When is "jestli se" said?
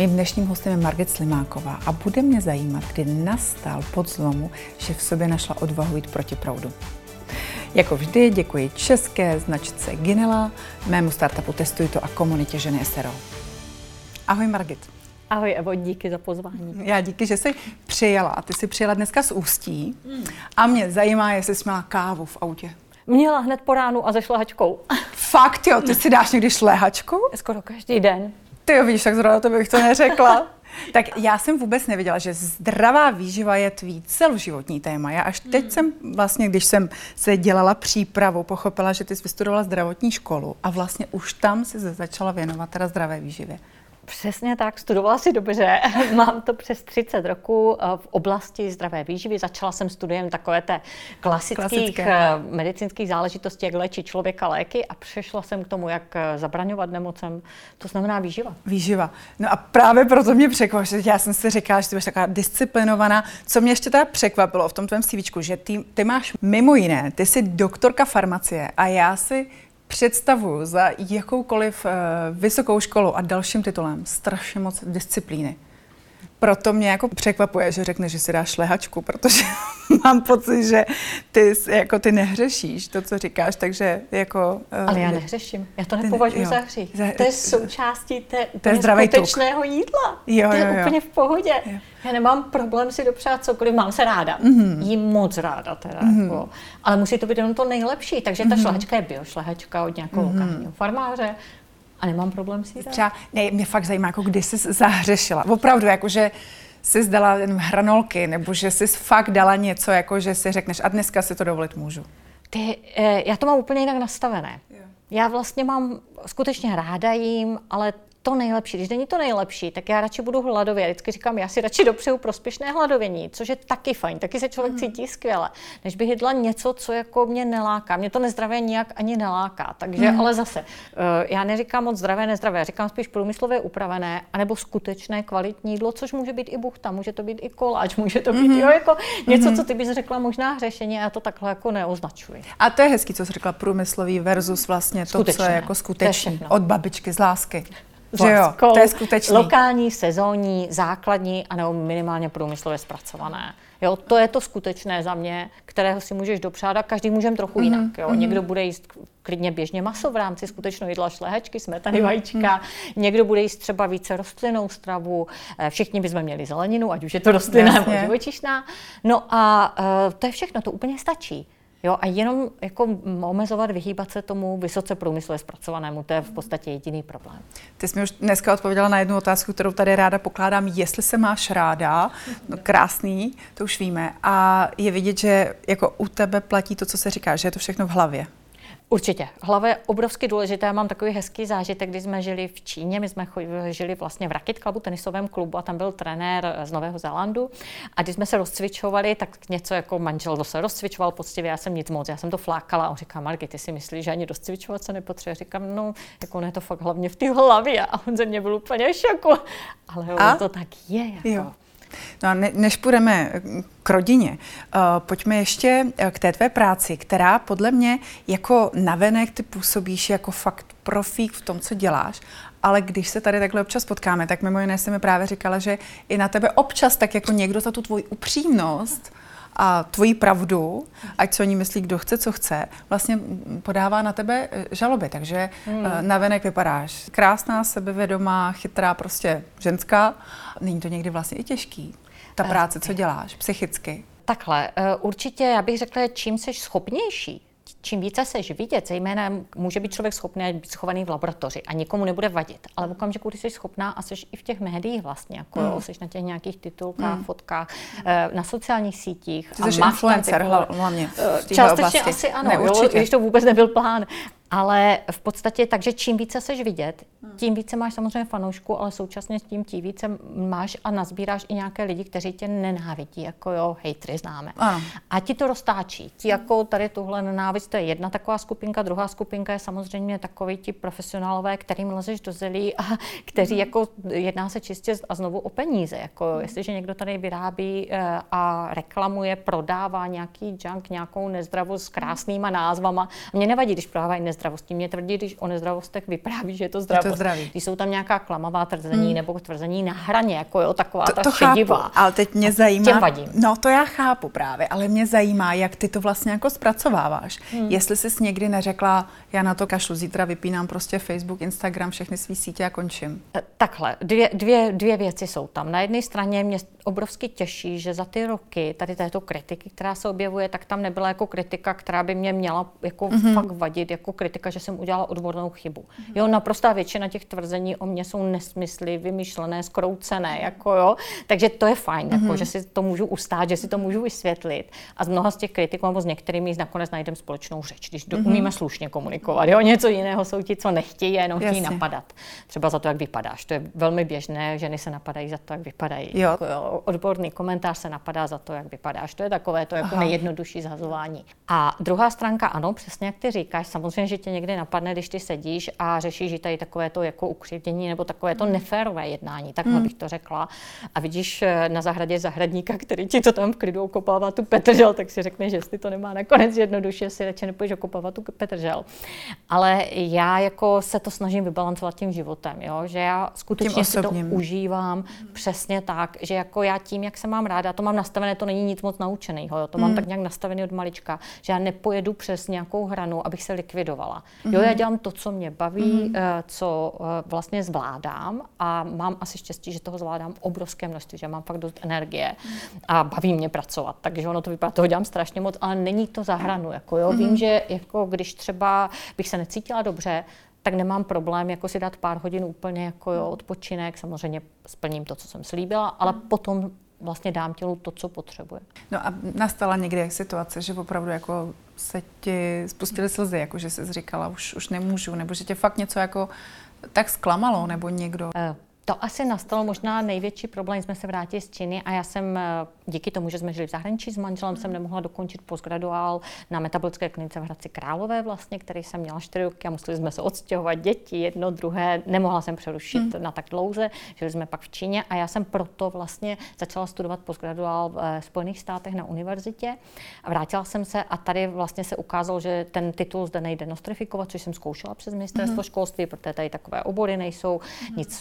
180.68-181.18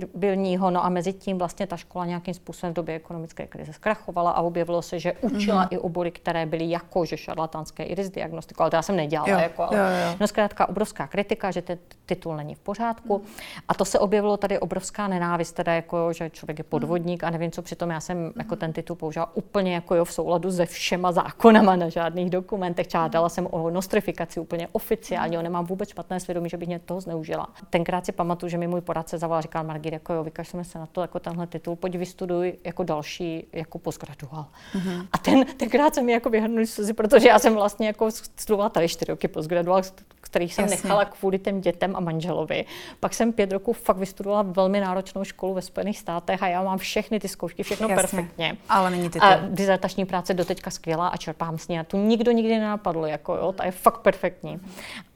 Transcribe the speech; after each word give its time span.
kompatibilního, 0.00 0.70
no 0.70 0.84
a 0.84 0.88
mezi 0.88 1.12
tím 1.12 1.38
vlastně 1.38 1.66
ta 1.66 1.76
škola 1.76 2.06
nějakým 2.06 2.34
způsobem 2.34 2.72
v 2.72 2.76
době 2.76 2.94
ekonomické 2.94 3.46
krize 3.46 3.72
zkrachovala 3.72 4.30
a 4.30 4.42
objevilo 4.42 4.82
se, 4.82 4.98
že 4.98 5.12
učila 5.20 5.64
mm-hmm. 5.64 5.74
i 5.74 5.78
obory, 5.78 6.10
které 6.10 6.46
byly 6.46 6.70
jakože 6.70 7.16
šarlatánské 7.16 7.84
iris 7.84 8.10
diagnostiku, 8.10 8.62
ale 8.62 8.70
to 8.70 8.76
já 8.76 8.82
jsem 8.82 8.96
nedělala. 8.96 9.30
Jo, 9.30 9.38
jako, 9.38 9.62
ale, 9.62 9.76
jo, 9.76 9.84
jo. 9.84 10.16
No 10.20 10.26
zkrátka 10.26 10.68
obrovská 10.68 11.06
kritika, 11.06 11.50
že 11.50 11.62
ten 11.62 11.78
titul 12.06 12.36
není 12.36 12.54
v 12.54 12.58
pořádku. 12.58 13.18
Mm. 13.18 13.24
A 13.68 13.74
to 13.74 13.84
se 13.84 13.98
objevilo 13.98 14.36
tady 14.36 14.58
obrovská 14.58 15.08
nenávist, 15.08 15.52
teda 15.52 15.74
jako, 15.74 16.12
že 16.12 16.30
člověk 16.30 16.58
je 16.58 16.64
podvodník 16.64 17.24
a 17.24 17.30
nevím 17.30 17.50
co, 17.50 17.62
přitom 17.62 17.90
já 17.90 18.00
jsem 18.00 18.18
mm. 18.18 18.32
jako 18.36 18.56
ten 18.56 18.72
titul 18.72 18.96
použila 18.96 19.36
úplně 19.36 19.74
jako 19.74 19.94
jo, 19.94 20.04
v 20.04 20.12
souladu 20.12 20.52
se 20.52 20.66
všema 20.66 21.12
zákonama 21.12 21.76
na 21.76 21.88
žádných 21.88 22.30
dokumentech. 22.30 22.88
Čádala 22.88 23.28
jsem 23.28 23.46
o 23.50 23.70
nostrifikaci 23.70 24.40
úplně 24.40 24.68
oficiálně, 24.72 25.36
mm. 25.36 25.44
nemám 25.44 25.64
vůbec 25.66 25.88
špatné 25.88 26.20
svědomí, 26.20 26.48
že 26.48 26.56
bych 26.56 26.68
mě 26.68 26.78
toho 26.78 27.00
zneužila. 27.00 27.48
Tenkrát 27.70 28.06
si 28.06 28.12
pamatuju, 28.12 28.50
že 28.50 28.58
mi 28.58 28.66
můj 28.66 28.80
poradce 28.80 29.18
zavolal, 29.18 29.42
říkal 29.42 29.64
Margit, 29.80 29.92
jako 29.92 30.12
jo, 30.12 30.24
vykašleme 30.24 30.64
se 30.64 30.78
na 30.78 30.86
to, 30.86 31.00
jako 31.00 31.18
tenhle 31.20 31.46
titul, 31.46 31.76
pojď 31.76 31.96
vystuduj 31.96 32.52
jako 32.64 32.82
další, 32.82 33.46
jako 33.52 33.78
postgraduál. 33.78 34.46
Mm-hmm. 34.74 35.06
A 35.12 35.18
ten, 35.18 35.44
tenkrát 35.56 35.94
se 35.94 36.02
mi 36.02 36.12
jako 36.12 36.30
vyhrnul 36.30 36.66
slzy, 36.66 36.92
protože 36.92 37.28
já 37.28 37.38
jsem 37.38 37.54
vlastně 37.54 37.86
jako 37.86 38.10
studovala 38.10 38.68
tady 38.68 38.88
čtyři 38.88 39.12
roky 39.12 39.28
postgraduál, 39.28 39.82
kterých 40.20 40.54
jsem 40.54 40.64
Jasně. 40.64 40.76
nechala 40.76 41.04
kvůli 41.04 41.38
těm 41.38 41.60
dětem 41.60 41.96
a 41.96 42.00
manželovi. 42.00 42.64
Pak 43.00 43.14
jsem 43.14 43.32
pět 43.32 43.52
roků 43.52 43.72
fakt 43.72 43.96
vystudovala 43.96 44.42
velmi 44.42 44.80
náročnou 44.80 45.24
školu 45.24 45.54
ve 45.54 45.62
Spojených 45.62 45.98
státech 45.98 46.42
a 46.42 46.48
já 46.48 46.62
mám 46.62 46.78
všechny 46.78 47.20
ty 47.20 47.28
zkoušky, 47.28 47.62
všechno 47.62 47.88
Jasně. 47.88 48.02
perfektně. 48.02 48.56
Ale 48.68 48.90
není 48.90 49.10
ty 49.10 49.18
A 49.20 49.36
dizertační 49.48 50.06
práce 50.06 50.34
doteďka 50.34 50.70
skvělá 50.70 51.08
a 51.08 51.16
čerpám 51.16 51.58
s 51.58 51.68
ní 51.68 51.80
a 51.80 51.84
tu 51.84 51.96
nikdo 51.96 52.32
nikdy 52.32 52.58
nenapadl, 52.58 53.06
jako 53.06 53.34
jo, 53.34 53.52
ta 53.52 53.64
je 53.64 53.70
fakt 53.70 53.98
perfektní. 53.98 54.60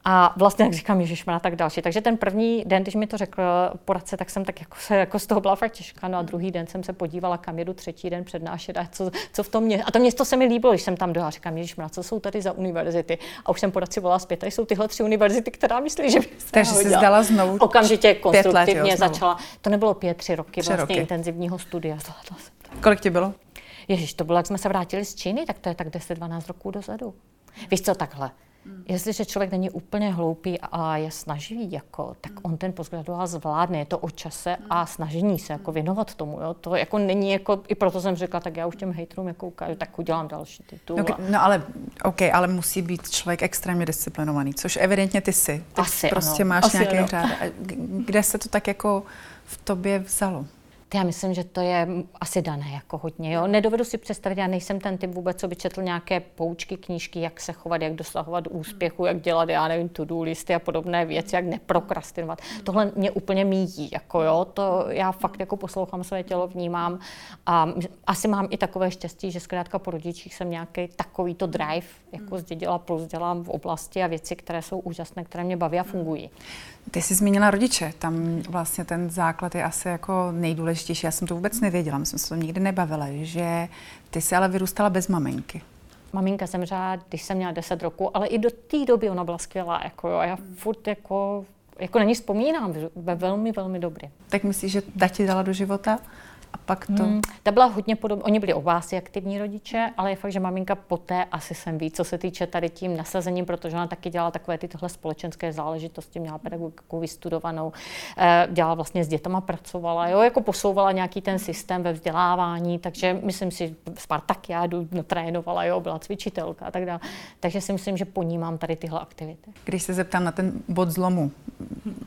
A 0.06 0.34
vlastně, 0.36 0.64
jak 0.64 0.74
říkám, 0.74 1.00
Ježíš 1.00 1.24
má 1.24 1.40
tak 1.40 1.56
další. 1.56 1.82
Takže 1.82 2.00
ten 2.00 2.16
první 2.16 2.64
den, 2.66 2.82
když 2.82 2.94
mi 2.94 3.06
to 3.06 3.16
řekl 3.16 3.42
poradce, 3.84 4.16
tak 4.16 4.30
jsem 4.30 4.44
tak 4.44 4.60
jako, 4.60 4.76
se, 4.80 4.96
jako 4.96 5.18
z 5.18 5.26
toho 5.26 5.40
byla 5.40 5.56
fakt 5.56 5.72
těžká. 5.72 6.08
No 6.08 6.18
a 6.18 6.22
druhý 6.22 6.50
den 6.50 6.66
jsem 6.66 6.84
se 6.84 6.92
podívala, 6.92 7.38
kam 7.38 7.58
jedu 7.58 7.72
třetí 7.72 8.10
den 8.10 8.24
přednášet 8.24 8.76
a 8.76 8.88
co, 8.93 9.10
co 9.32 9.43
v 9.43 9.48
tom 9.48 9.64
mě. 9.64 9.84
A 9.84 9.90
to 9.90 9.98
město 9.98 10.24
se 10.24 10.36
mi 10.36 10.44
líbilo, 10.44 10.72
když 10.72 10.82
jsem 10.82 10.96
tam 10.96 11.12
dojela. 11.12 11.31
Říkám, 11.31 11.58
Ježíš 11.58 11.76
co 11.90 12.02
jsou 12.02 12.20
tady 12.20 12.43
za 12.43 12.52
univerzity? 12.52 13.19
A 13.44 13.50
už 13.50 13.60
jsem 13.60 13.70
poradci 13.70 14.00
volala 14.00 14.19
zpět. 14.19 14.36
Tady 14.36 14.52
jsou 14.52 14.64
tyhle 14.64 14.88
tři 14.88 15.02
univerzity, 15.02 15.50
která 15.50 15.81
myslí, 15.81 16.10
že 16.10 16.20
by 16.20 16.26
se 16.38 16.52
Takže 16.52 16.70
jsi 16.70 16.88
zdala 16.88 17.22
znovu. 17.22 17.56
Okamžitě 17.60 18.14
konstruktivně 18.14 18.82
let, 18.82 18.90
jo, 18.90 18.96
začala. 18.96 19.38
To 19.60 19.70
nebylo 19.70 19.94
pět, 19.94 20.17
tři 20.17 20.34
roky 20.34 20.60
tři 20.60 20.70
vlastně 20.70 20.82
roky. 20.82 21.00
intenzivního 21.00 21.58
studia. 21.58 21.98
Kolik 22.82 23.00
ti 23.00 23.10
bylo? 23.10 23.34
Ježíš, 23.88 24.14
to 24.14 24.24
bylo, 24.24 24.38
jak 24.38 24.46
jsme 24.46 24.58
se 24.58 24.69
vrátili 24.69 25.05
z 25.05 25.14
Číny, 25.14 25.46
tak 25.46 25.58
to 25.58 25.69
je 25.69 25.74
tak 25.74 25.88
10-12 25.88 26.43
roků 26.48 26.70
dozadu. 26.70 27.14
Víš 27.70 27.82
co, 27.82 27.94
takhle. 27.94 28.31
Hmm. 28.64 28.84
Jestliže 28.88 29.24
člověk 29.24 29.52
není 29.52 29.70
úplně 29.70 30.12
hloupý 30.12 30.60
a 30.60 30.96
je 30.96 31.10
snaživý, 31.10 31.72
jako, 31.72 32.16
tak 32.20 32.32
on 32.42 32.56
ten 32.56 32.72
postgraduál 32.72 33.26
zvládne. 33.26 33.78
Je 33.78 33.84
to 33.84 33.98
o 33.98 34.10
čase 34.10 34.56
a 34.70 34.86
snažení 34.86 35.38
se 35.38 35.52
jako 35.52 35.72
věnovat 35.72 36.14
tomu. 36.14 36.40
Jo. 36.40 36.54
To 36.54 36.76
jako 36.76 36.98
není 36.98 37.32
jako, 37.32 37.62
i 37.68 37.74
proto 37.74 38.00
jsem 38.00 38.16
řekla, 38.16 38.40
tak 38.40 38.56
já 38.56 38.66
už 38.66 38.76
těm 38.76 38.92
hejtrům 38.92 39.28
jako 39.28 39.46
ukážu, 39.46 39.74
tak 39.74 39.98
udělám 39.98 40.28
další 40.28 40.62
titul. 40.62 40.96
No, 40.96 41.04
no 41.30 41.42
ale, 41.42 41.62
OK, 42.04 42.22
ale 42.22 42.48
musí 42.48 42.82
být 42.82 43.10
člověk 43.10 43.42
extrémně 43.42 43.86
disciplinovaný, 43.86 44.54
což 44.54 44.76
evidentně 44.76 45.20
ty 45.20 45.32
jsi. 45.32 45.64
Ty 45.72 45.80
Asi 45.80 46.08
prostě 46.08 46.42
ano. 46.42 46.48
máš 46.48 46.64
Asi 46.64 46.78
nějaký 46.78 47.10
řád. 47.10 47.30
Kde 48.06 48.22
se 48.22 48.38
to 48.38 48.48
tak 48.48 48.66
jako 48.68 49.02
v 49.44 49.56
tobě 49.56 49.98
vzalo? 49.98 50.46
Já 50.94 51.03
myslím, 51.03 51.34
že 51.34 51.44
to 51.44 51.60
je 51.60 51.89
asi 52.20 52.43
dané 52.43 52.70
jako 52.70 52.98
hodně. 52.98 53.32
Jo? 53.32 53.46
Nedovedu 53.46 53.84
si 53.84 53.98
představit, 53.98 54.39
já 54.39 54.46
nejsem 54.46 54.81
ten 54.81 54.98
typ 54.98 55.15
vůbec, 55.15 55.41
co 55.41 55.48
by 55.48 55.56
četl 55.56 55.82
nějaké 55.82 56.20
poučky, 56.20 56.77
knížky, 56.77 57.20
jak 57.20 57.41
se 57.41 57.53
chovat, 57.53 57.82
jak 57.82 57.94
dosahovat 57.94 58.46
úspěchu, 58.51 59.06
jak 59.06 59.20
dělat, 59.20 59.48
já 59.48 59.69
nevím, 59.69 59.89
to-do 59.89 60.22
listy 60.22 60.55
a 60.55 60.58
podobné 60.58 61.05
věci, 61.05 61.36
jak 61.36 61.44
neprokrastinovat. 61.44 62.39
Tohle 62.65 62.93
mě 62.96 63.10
úplně 63.10 63.44
míjí, 63.44 63.91
jako 63.93 64.22
jo, 64.22 64.46
to 64.55 64.86
já 64.89 65.13
fakt 65.13 65.41
jako 65.41 65.56
poslouchám 65.56 66.05
své 66.05 66.22
tělo, 66.22 66.46
vnímám 66.46 66.98
a 67.46 67.69
asi 68.06 68.29
mám 68.29 68.48
i 68.51 68.56
takové 68.56 68.91
štěstí, 68.91 69.31
že 69.31 69.41
zkrátka 69.41 69.79
po 69.79 69.91
rodičích 69.91 70.34
jsem 70.34 70.51
nějaký 70.51 70.89
takovýto 70.89 71.46
drive 71.46 71.86
jako 72.13 72.39
zdědila, 72.39 72.79
plus 72.79 73.06
dělám 73.06 73.44
v 73.44 73.48
oblasti 73.48 74.03
a 74.03 74.06
věci, 74.06 74.36
které 74.36 74.63
jsou 74.63 74.79
úžasné, 74.79 75.24
které 75.24 75.44
mě 75.44 75.56
baví 75.56 75.79
a 75.79 75.82
fungují. 75.82 76.31
Ty 76.91 77.03
jsi 77.03 77.14
zmínila 77.14 77.50
rodiče, 77.50 77.93
tam 77.98 78.43
vlastně 78.48 78.84
ten 78.84 79.10
základ 79.10 79.55
je 79.55 79.64
asi 79.64 79.88
jako 79.88 80.32
nejdůležitější. 80.32 81.06
Já 81.06 81.10
jsem 81.10 81.29
to 81.29 81.34
vůbec 81.34 81.60
nevěděla, 81.60 81.98
my 81.98 82.06
jsme 82.06 82.19
se 82.19 82.29
to 82.29 82.34
nikdy 82.34 82.60
nebavili, 82.60 83.26
že 83.26 83.69
ty 84.10 84.20
jsi 84.20 84.36
ale 84.36 84.48
vyrůstala 84.48 84.91
bez 84.91 85.08
maminky. 85.08 85.62
maminka 86.12 86.46
zemřela, 86.46 86.96
když 87.08 87.22
jsem 87.22 87.36
měla 87.36 87.53
10 87.53 87.82
roku, 87.82 88.17
ale 88.17 88.26
i 88.26 88.38
do 88.38 88.50
té 88.50 88.84
doby 88.84 89.10
ona 89.10 89.24
byla 89.24 89.38
skvělá. 89.38 89.81
Jako 89.84 90.08
jo, 90.08 90.17
a 90.17 90.24
já 90.24 90.38
furt 90.56 90.86
jako, 90.86 91.44
jako 91.79 91.98
na 91.98 92.05
ní 92.05 92.14
vzpomínám, 92.14 92.74
ve 92.96 93.14
velmi, 93.14 93.53
velmi 93.53 93.79
dobrý. 93.79 94.08
Tak 94.29 94.44
myslíš, 94.44 94.72
že 94.72 94.82
ta 94.98 95.08
ti 95.08 95.26
dala 95.26 95.43
do 95.43 95.53
života? 95.53 95.98
A 96.55 96.56
pak 96.56 96.87
to... 96.87 97.03
Hmm, 97.03 97.20
ta 97.43 97.51
byla 97.51 97.67
hodně 97.67 97.96
podobná. 97.96 98.25
Oni 98.25 98.41
byli 98.41 98.55
oba 98.55 98.77
asi 98.77 98.96
aktivní 98.96 99.39
rodiče, 99.39 99.91
ale 99.96 100.11
je 100.11 100.17
fakt, 100.17 100.32
že 100.32 100.41
maminka 100.41 100.75
poté 100.75 101.25
asi 101.25 101.55
jsem 101.55 101.79
ví, 101.79 101.91
co 101.91 102.05
se 102.05 102.19
týče 102.19 102.46
tady 102.46 102.70
tím 102.70 102.96
nasazením, 102.96 103.46
protože 103.46 103.77
ona 103.77 103.87
taky 103.87 104.11
dělala 104.11 104.31
takové 104.31 104.58
ty 104.58 104.69
tohle 104.69 104.89
společenské 104.89 105.53
záležitosti, 105.53 106.20
měla 106.20 106.39
pedagogiku 106.39 107.01
vystudovanou, 107.01 107.73
eh, 108.19 108.49
dělala 108.51 108.75
vlastně 108.75 109.05
s 109.05 109.08
dětama, 109.08 109.41
pracovala, 109.41 110.08
jo, 110.08 110.20
jako 110.20 110.41
posouvala 110.41 110.93
nějaký 110.93 111.20
ten 111.20 111.39
systém 111.39 111.82
ve 111.82 111.93
vzdělávání, 111.93 112.79
takže 112.79 113.20
myslím 113.23 113.51
si, 113.51 113.75
Spartakiádu 113.99 114.89
trénovala, 115.06 115.65
jo, 115.65 115.81
byla 115.81 115.99
cvičitelka 115.99 116.67
a 116.67 116.70
tak 116.70 116.87
dále. 116.87 117.01
Takže 117.41 117.61
si 117.61 117.73
myslím, 117.73 117.96
že 117.96 118.05
po 118.05 118.23
ní 118.23 118.39
mám 118.39 118.58
tady 118.58 118.77
tyhle 118.77 119.01
aktivity. 119.01 119.51
Když 119.65 119.82
se 119.82 119.94
zeptám 119.94 120.25
na 120.25 120.32
ten 120.32 120.53
bod 120.69 120.91
zlomu, 120.91 121.31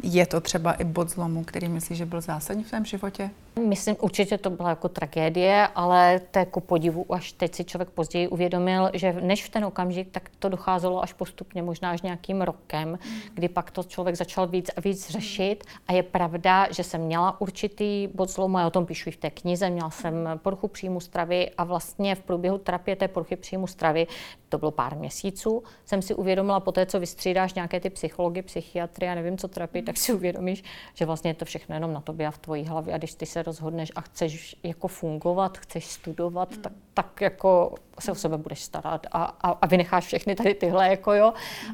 je 0.04 0.26
to 0.26 0.42
třeba 0.42 0.74
i 0.74 0.84
bod 0.84 1.10
zlomu, 1.10 1.44
který 1.44 1.68
myslíš, 1.70 1.98
že 1.98 2.06
byl 2.06 2.22
zásadní 2.22 2.64
v 2.64 2.68
tvém 2.68 2.86
životě? 2.86 3.30
Myslím, 3.58 3.96
určitě 4.00 4.38
to 4.38 4.50
byla 4.50 4.70
jako 4.70 4.90
tragédie, 4.90 5.68
ale 5.76 6.20
to 6.32 6.40
jako 6.40 6.62
podivu 6.62 7.14
až 7.14 7.32
teď 7.32 7.56
si 7.56 7.64
člověk 7.64 7.90
později 7.90 8.28
uvědomil, 8.28 8.90
že 8.94 9.14
než 9.14 9.46
v 9.46 9.50
ten 9.50 9.66
okamžik, 9.66 10.12
tak 10.12 10.30
to 10.40 10.50
docházelo 10.50 11.04
až 11.04 11.14
postupně, 11.14 11.62
možná 11.62 11.92
až 11.92 12.02
nějakým 12.02 12.42
rokem, 12.42 13.00
kdy 13.34 13.50
pak 13.50 13.72
to 13.72 13.84
člověk 13.84 14.16
začal 14.16 14.48
víc 14.48 14.70
a 14.78 14.82
víc 14.82 15.10
řešit. 15.10 15.64
A 15.88 15.94
je 15.94 16.04
pravda, 16.04 16.68
že 16.72 16.84
jsem 16.84 17.02
měla 17.02 17.42
určitý 17.42 18.08
bod 18.14 18.30
zlomu, 18.30 18.58
já 18.58 18.68
o 18.68 18.70
tom 18.70 18.86
píšu 18.86 19.10
i 19.10 19.12
v 19.12 19.18
té 19.18 19.30
knize, 19.30 19.70
měla 19.70 19.90
jsem 19.90 20.30
poruchu 20.44 20.68
příjmu 20.68 21.00
stravy 21.00 21.50
a 21.58 21.64
vlastně 21.64 22.16
v 22.16 22.20
průběhu 22.20 22.58
terapie 22.58 22.96
té 22.96 23.08
poruchy 23.08 23.36
příjmu 23.36 23.68
stravy, 23.68 24.08
to 24.50 24.58
bylo 24.58 24.72
pár 24.72 24.98
měsíců, 24.98 25.64
jsem 25.86 26.02
si 26.02 26.16
uvědomila 26.16 26.60
po 26.60 26.72
té, 26.72 26.86
co 26.86 27.00
vystřídáš 27.00 27.54
nějaké 27.54 27.80
ty 27.80 27.90
psychologie, 27.90 28.44
psychiatrie 28.44 29.12
a 29.12 29.16
nevím 29.16 29.38
co 29.38 29.48
terapii, 29.48 29.82
tak 29.82 29.98
si 29.98 30.14
uvědomíš, 30.14 30.64
že 30.94 31.06
vlastně 31.06 31.30
je 31.30 31.34
to 31.34 31.46
všechno 31.46 31.76
jenom 31.76 31.94
na 31.94 32.02
tobě 32.02 32.28
a 32.28 32.32
v 32.32 32.38
tvojí 32.38 32.66
hlavě. 32.66 32.94
A 32.94 32.98
když 32.98 33.14
ty 33.14 33.26
se 33.26 33.44
rozhodneš 33.48 33.92
a 33.96 34.02
chceš 34.02 34.56
jako 34.64 34.88
fungovat, 34.88 35.58
chceš 35.58 35.86
studovat, 35.86 36.58
tak, 36.58 36.74
tak 36.98 37.22
jako 37.22 37.76
se 38.00 38.12
o 38.12 38.16
sebe 38.16 38.38
budeš 38.38 38.62
starat 38.62 39.08
a, 39.12 39.24
a, 39.24 39.52
a 39.52 39.68
vynecháš 39.68 40.06
všechny 40.06 40.36
tady 40.36 40.54
tyhle, 40.54 40.90
jako 40.90 41.14
jo, 41.14 41.34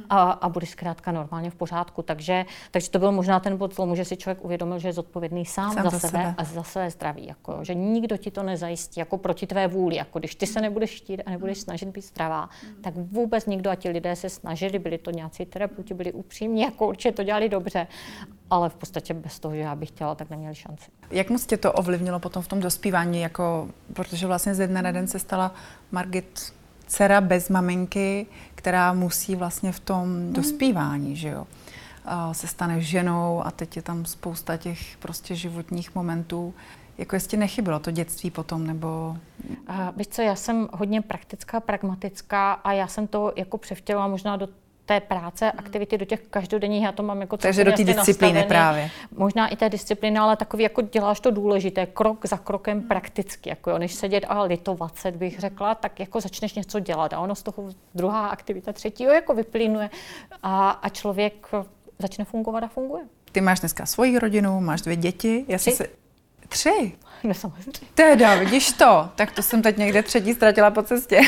a, 0.10 0.32
a 0.32 0.50
budeš 0.50 0.70
zkrátka 0.70 1.12
normálně 1.12 1.50
v 1.50 1.56
pořádku. 1.56 2.01
Takže, 2.01 2.46
takže 2.72 2.89
to 2.89 3.00
byl 3.00 3.12
možná 3.12 3.39
ten 3.39 3.58
bod 3.58 3.75
zlomu, 3.75 3.96
že 3.96 4.06
si 4.06 4.18
člověk 4.18 4.46
uvědomil, 4.46 4.80
že 4.80 4.88
je 4.88 4.94
zodpovědný 4.94 5.46
sám, 5.46 5.74
sám 5.74 5.84
za, 5.84 5.89
za 5.89 6.00
sebe, 6.00 6.12
sebe 6.12 6.36
a 6.38 6.44
za 6.44 6.63
své 6.63 6.89
zdraví. 6.89 7.27
Jako, 7.27 7.60
že 7.62 7.74
nikdo 7.74 8.18
ti 8.18 8.32
to 8.32 8.44
nezajistí 8.44 9.00
jako 9.00 9.18
proti 9.18 9.48
tvé 9.48 9.68
vůli. 9.68 9.96
Jako 9.96 10.20
když 10.20 10.36
ty 10.36 10.48
se 10.48 10.62
nebudeš 10.62 10.89
štít 10.89 11.22
a 11.25 11.30
nebudeš 11.30 11.58
snažit 11.58 11.89
být 11.89 12.06
zdravá, 12.06 12.50
tak 12.82 12.94
vůbec 12.96 13.46
nikdo 13.46 13.70
a 13.70 13.75
ti 13.75 13.89
lidé 13.89 14.15
se 14.15 14.30
snažili, 14.30 14.80
byli 14.80 14.98
to 14.98 15.12
nějací 15.12 15.46
terapeuti, 15.46 15.94
byli 15.94 16.13
upřímní, 16.13 16.62
jako 16.62 16.88
určitě 16.88 17.12
to 17.12 17.24
dělali 17.24 17.50
dobře, 17.50 17.88
ale 18.50 18.70
v 18.70 18.75
podstatě 18.75 19.13
bez 19.13 19.39
toho, 19.39 19.56
že 19.56 19.62
já 19.62 19.75
bych 19.75 19.89
chtěla, 19.89 20.15
tak 20.15 20.30
neměli 20.30 20.56
šanci. 20.56 20.92
Jak 21.12 21.30
moc 21.30 21.46
tě 21.46 21.58
to 21.58 21.74
ovlivnilo 21.74 22.20
potom 22.20 22.44
v 22.44 22.48
tom 22.48 22.60
dospívání, 22.60 23.22
jako, 23.22 23.70
protože 23.94 24.27
vlastně 24.27 24.56
ze 24.56 24.68
dne 24.68 24.82
na 24.82 24.92
den 24.92 25.08
se 25.13 25.20
stala 25.20 25.53
Margit 25.91 26.53
dcera 26.88 27.22
bez 27.22 27.50
maminky, 27.50 28.27
která 28.55 28.93
musí 28.93 29.36
vlastně 29.36 29.72
v 29.72 29.79
tom 29.79 30.03
hmm. 30.03 30.34
dospívání, 30.34 31.15
že 31.15 31.29
jo, 31.29 31.48
se 32.32 32.48
stane 32.48 32.82
ženou 32.82 33.46
a 33.46 33.51
teď 33.51 33.75
je 33.75 33.82
tam 33.82 34.05
spousta 34.05 34.58
těch 34.58 34.98
prostě 34.98 35.36
životních 35.36 35.96
momentů. 35.96 36.53
Jako 36.98 37.15
jestli 37.15 37.38
nechybilo 37.38 37.79
to 37.79 37.91
dětství 37.91 38.32
potom, 38.32 38.67
nebo... 38.67 39.17
Uh, 39.70 39.75
víš 39.98 40.08
co, 40.08 40.22
já 40.22 40.36
jsem 40.36 40.70
hodně 40.74 41.01
praktická, 41.01 41.60
pragmatická 41.60 42.53
a 42.53 42.72
já 42.72 42.88
jsem 42.88 43.08
to 43.08 43.34
jako 43.36 43.58
převtěla 43.58 44.08
možná 44.08 44.36
do 44.36 44.48
té 44.85 44.99
práce, 44.99 45.45
hmm. 45.45 45.59
aktivity 45.59 45.97
do 45.97 46.05
těch 46.05 46.19
každodenních, 46.29 46.83
já 46.83 46.91
to 46.91 47.03
mám 47.03 47.21
jako 47.21 47.37
Takže 47.37 47.63
do 47.63 47.71
té 47.71 47.83
disciplíny 47.83 48.33
nastavený. 48.33 48.47
právě. 48.47 48.89
Možná 49.17 49.47
i 49.47 49.55
té 49.55 49.69
disciplíny, 49.69 50.19
ale 50.19 50.35
takový 50.35 50.63
jako 50.63 50.81
děláš 50.81 51.19
to 51.19 51.31
důležité, 51.31 51.85
krok 51.85 52.25
za 52.25 52.37
krokem 52.37 52.79
hmm. 52.79 52.87
prakticky, 52.87 53.49
jako 53.49 53.69
jo, 53.69 53.77
než 53.77 53.93
sedět 53.93 54.25
a 54.27 54.43
litovat 54.43 54.95
se, 54.95 55.11
bych 55.11 55.39
řekla, 55.39 55.75
tak 55.75 55.99
jako 55.99 56.21
začneš 56.21 56.53
něco 56.53 56.79
dělat 56.79 57.13
a 57.13 57.19
ono 57.19 57.35
z 57.35 57.43
toho 57.43 57.69
druhá 57.95 58.27
aktivita 58.27 58.73
třetího 58.73 59.13
jako 59.13 59.33
vyplynuje 59.33 59.89
a, 60.43 60.69
a 60.69 60.89
člověk 60.89 61.47
začne 61.99 62.25
fungovat 62.25 62.63
a 62.63 62.67
funguje. 62.67 63.03
Ty 63.31 63.41
máš 63.41 63.59
dneska 63.59 63.85
svoji 63.85 64.19
rodinu, 64.19 64.59
máš 64.59 64.81
dvě 64.81 64.95
děti, 64.95 65.45
já 65.47 65.57
jsem 65.57 65.73
se... 65.73 65.87
Tři? 66.47 66.91
No 67.23 67.33
samozřejmě. 67.33 67.87
Teda, 67.93 68.35
vidíš 68.35 68.71
to? 68.71 69.09
Tak 69.15 69.31
to 69.31 69.41
jsem 69.41 69.61
teď 69.61 69.77
někde 69.77 70.03
třetí 70.03 70.33
ztratila 70.33 70.71
po 70.71 70.83
cestě. 70.83 71.21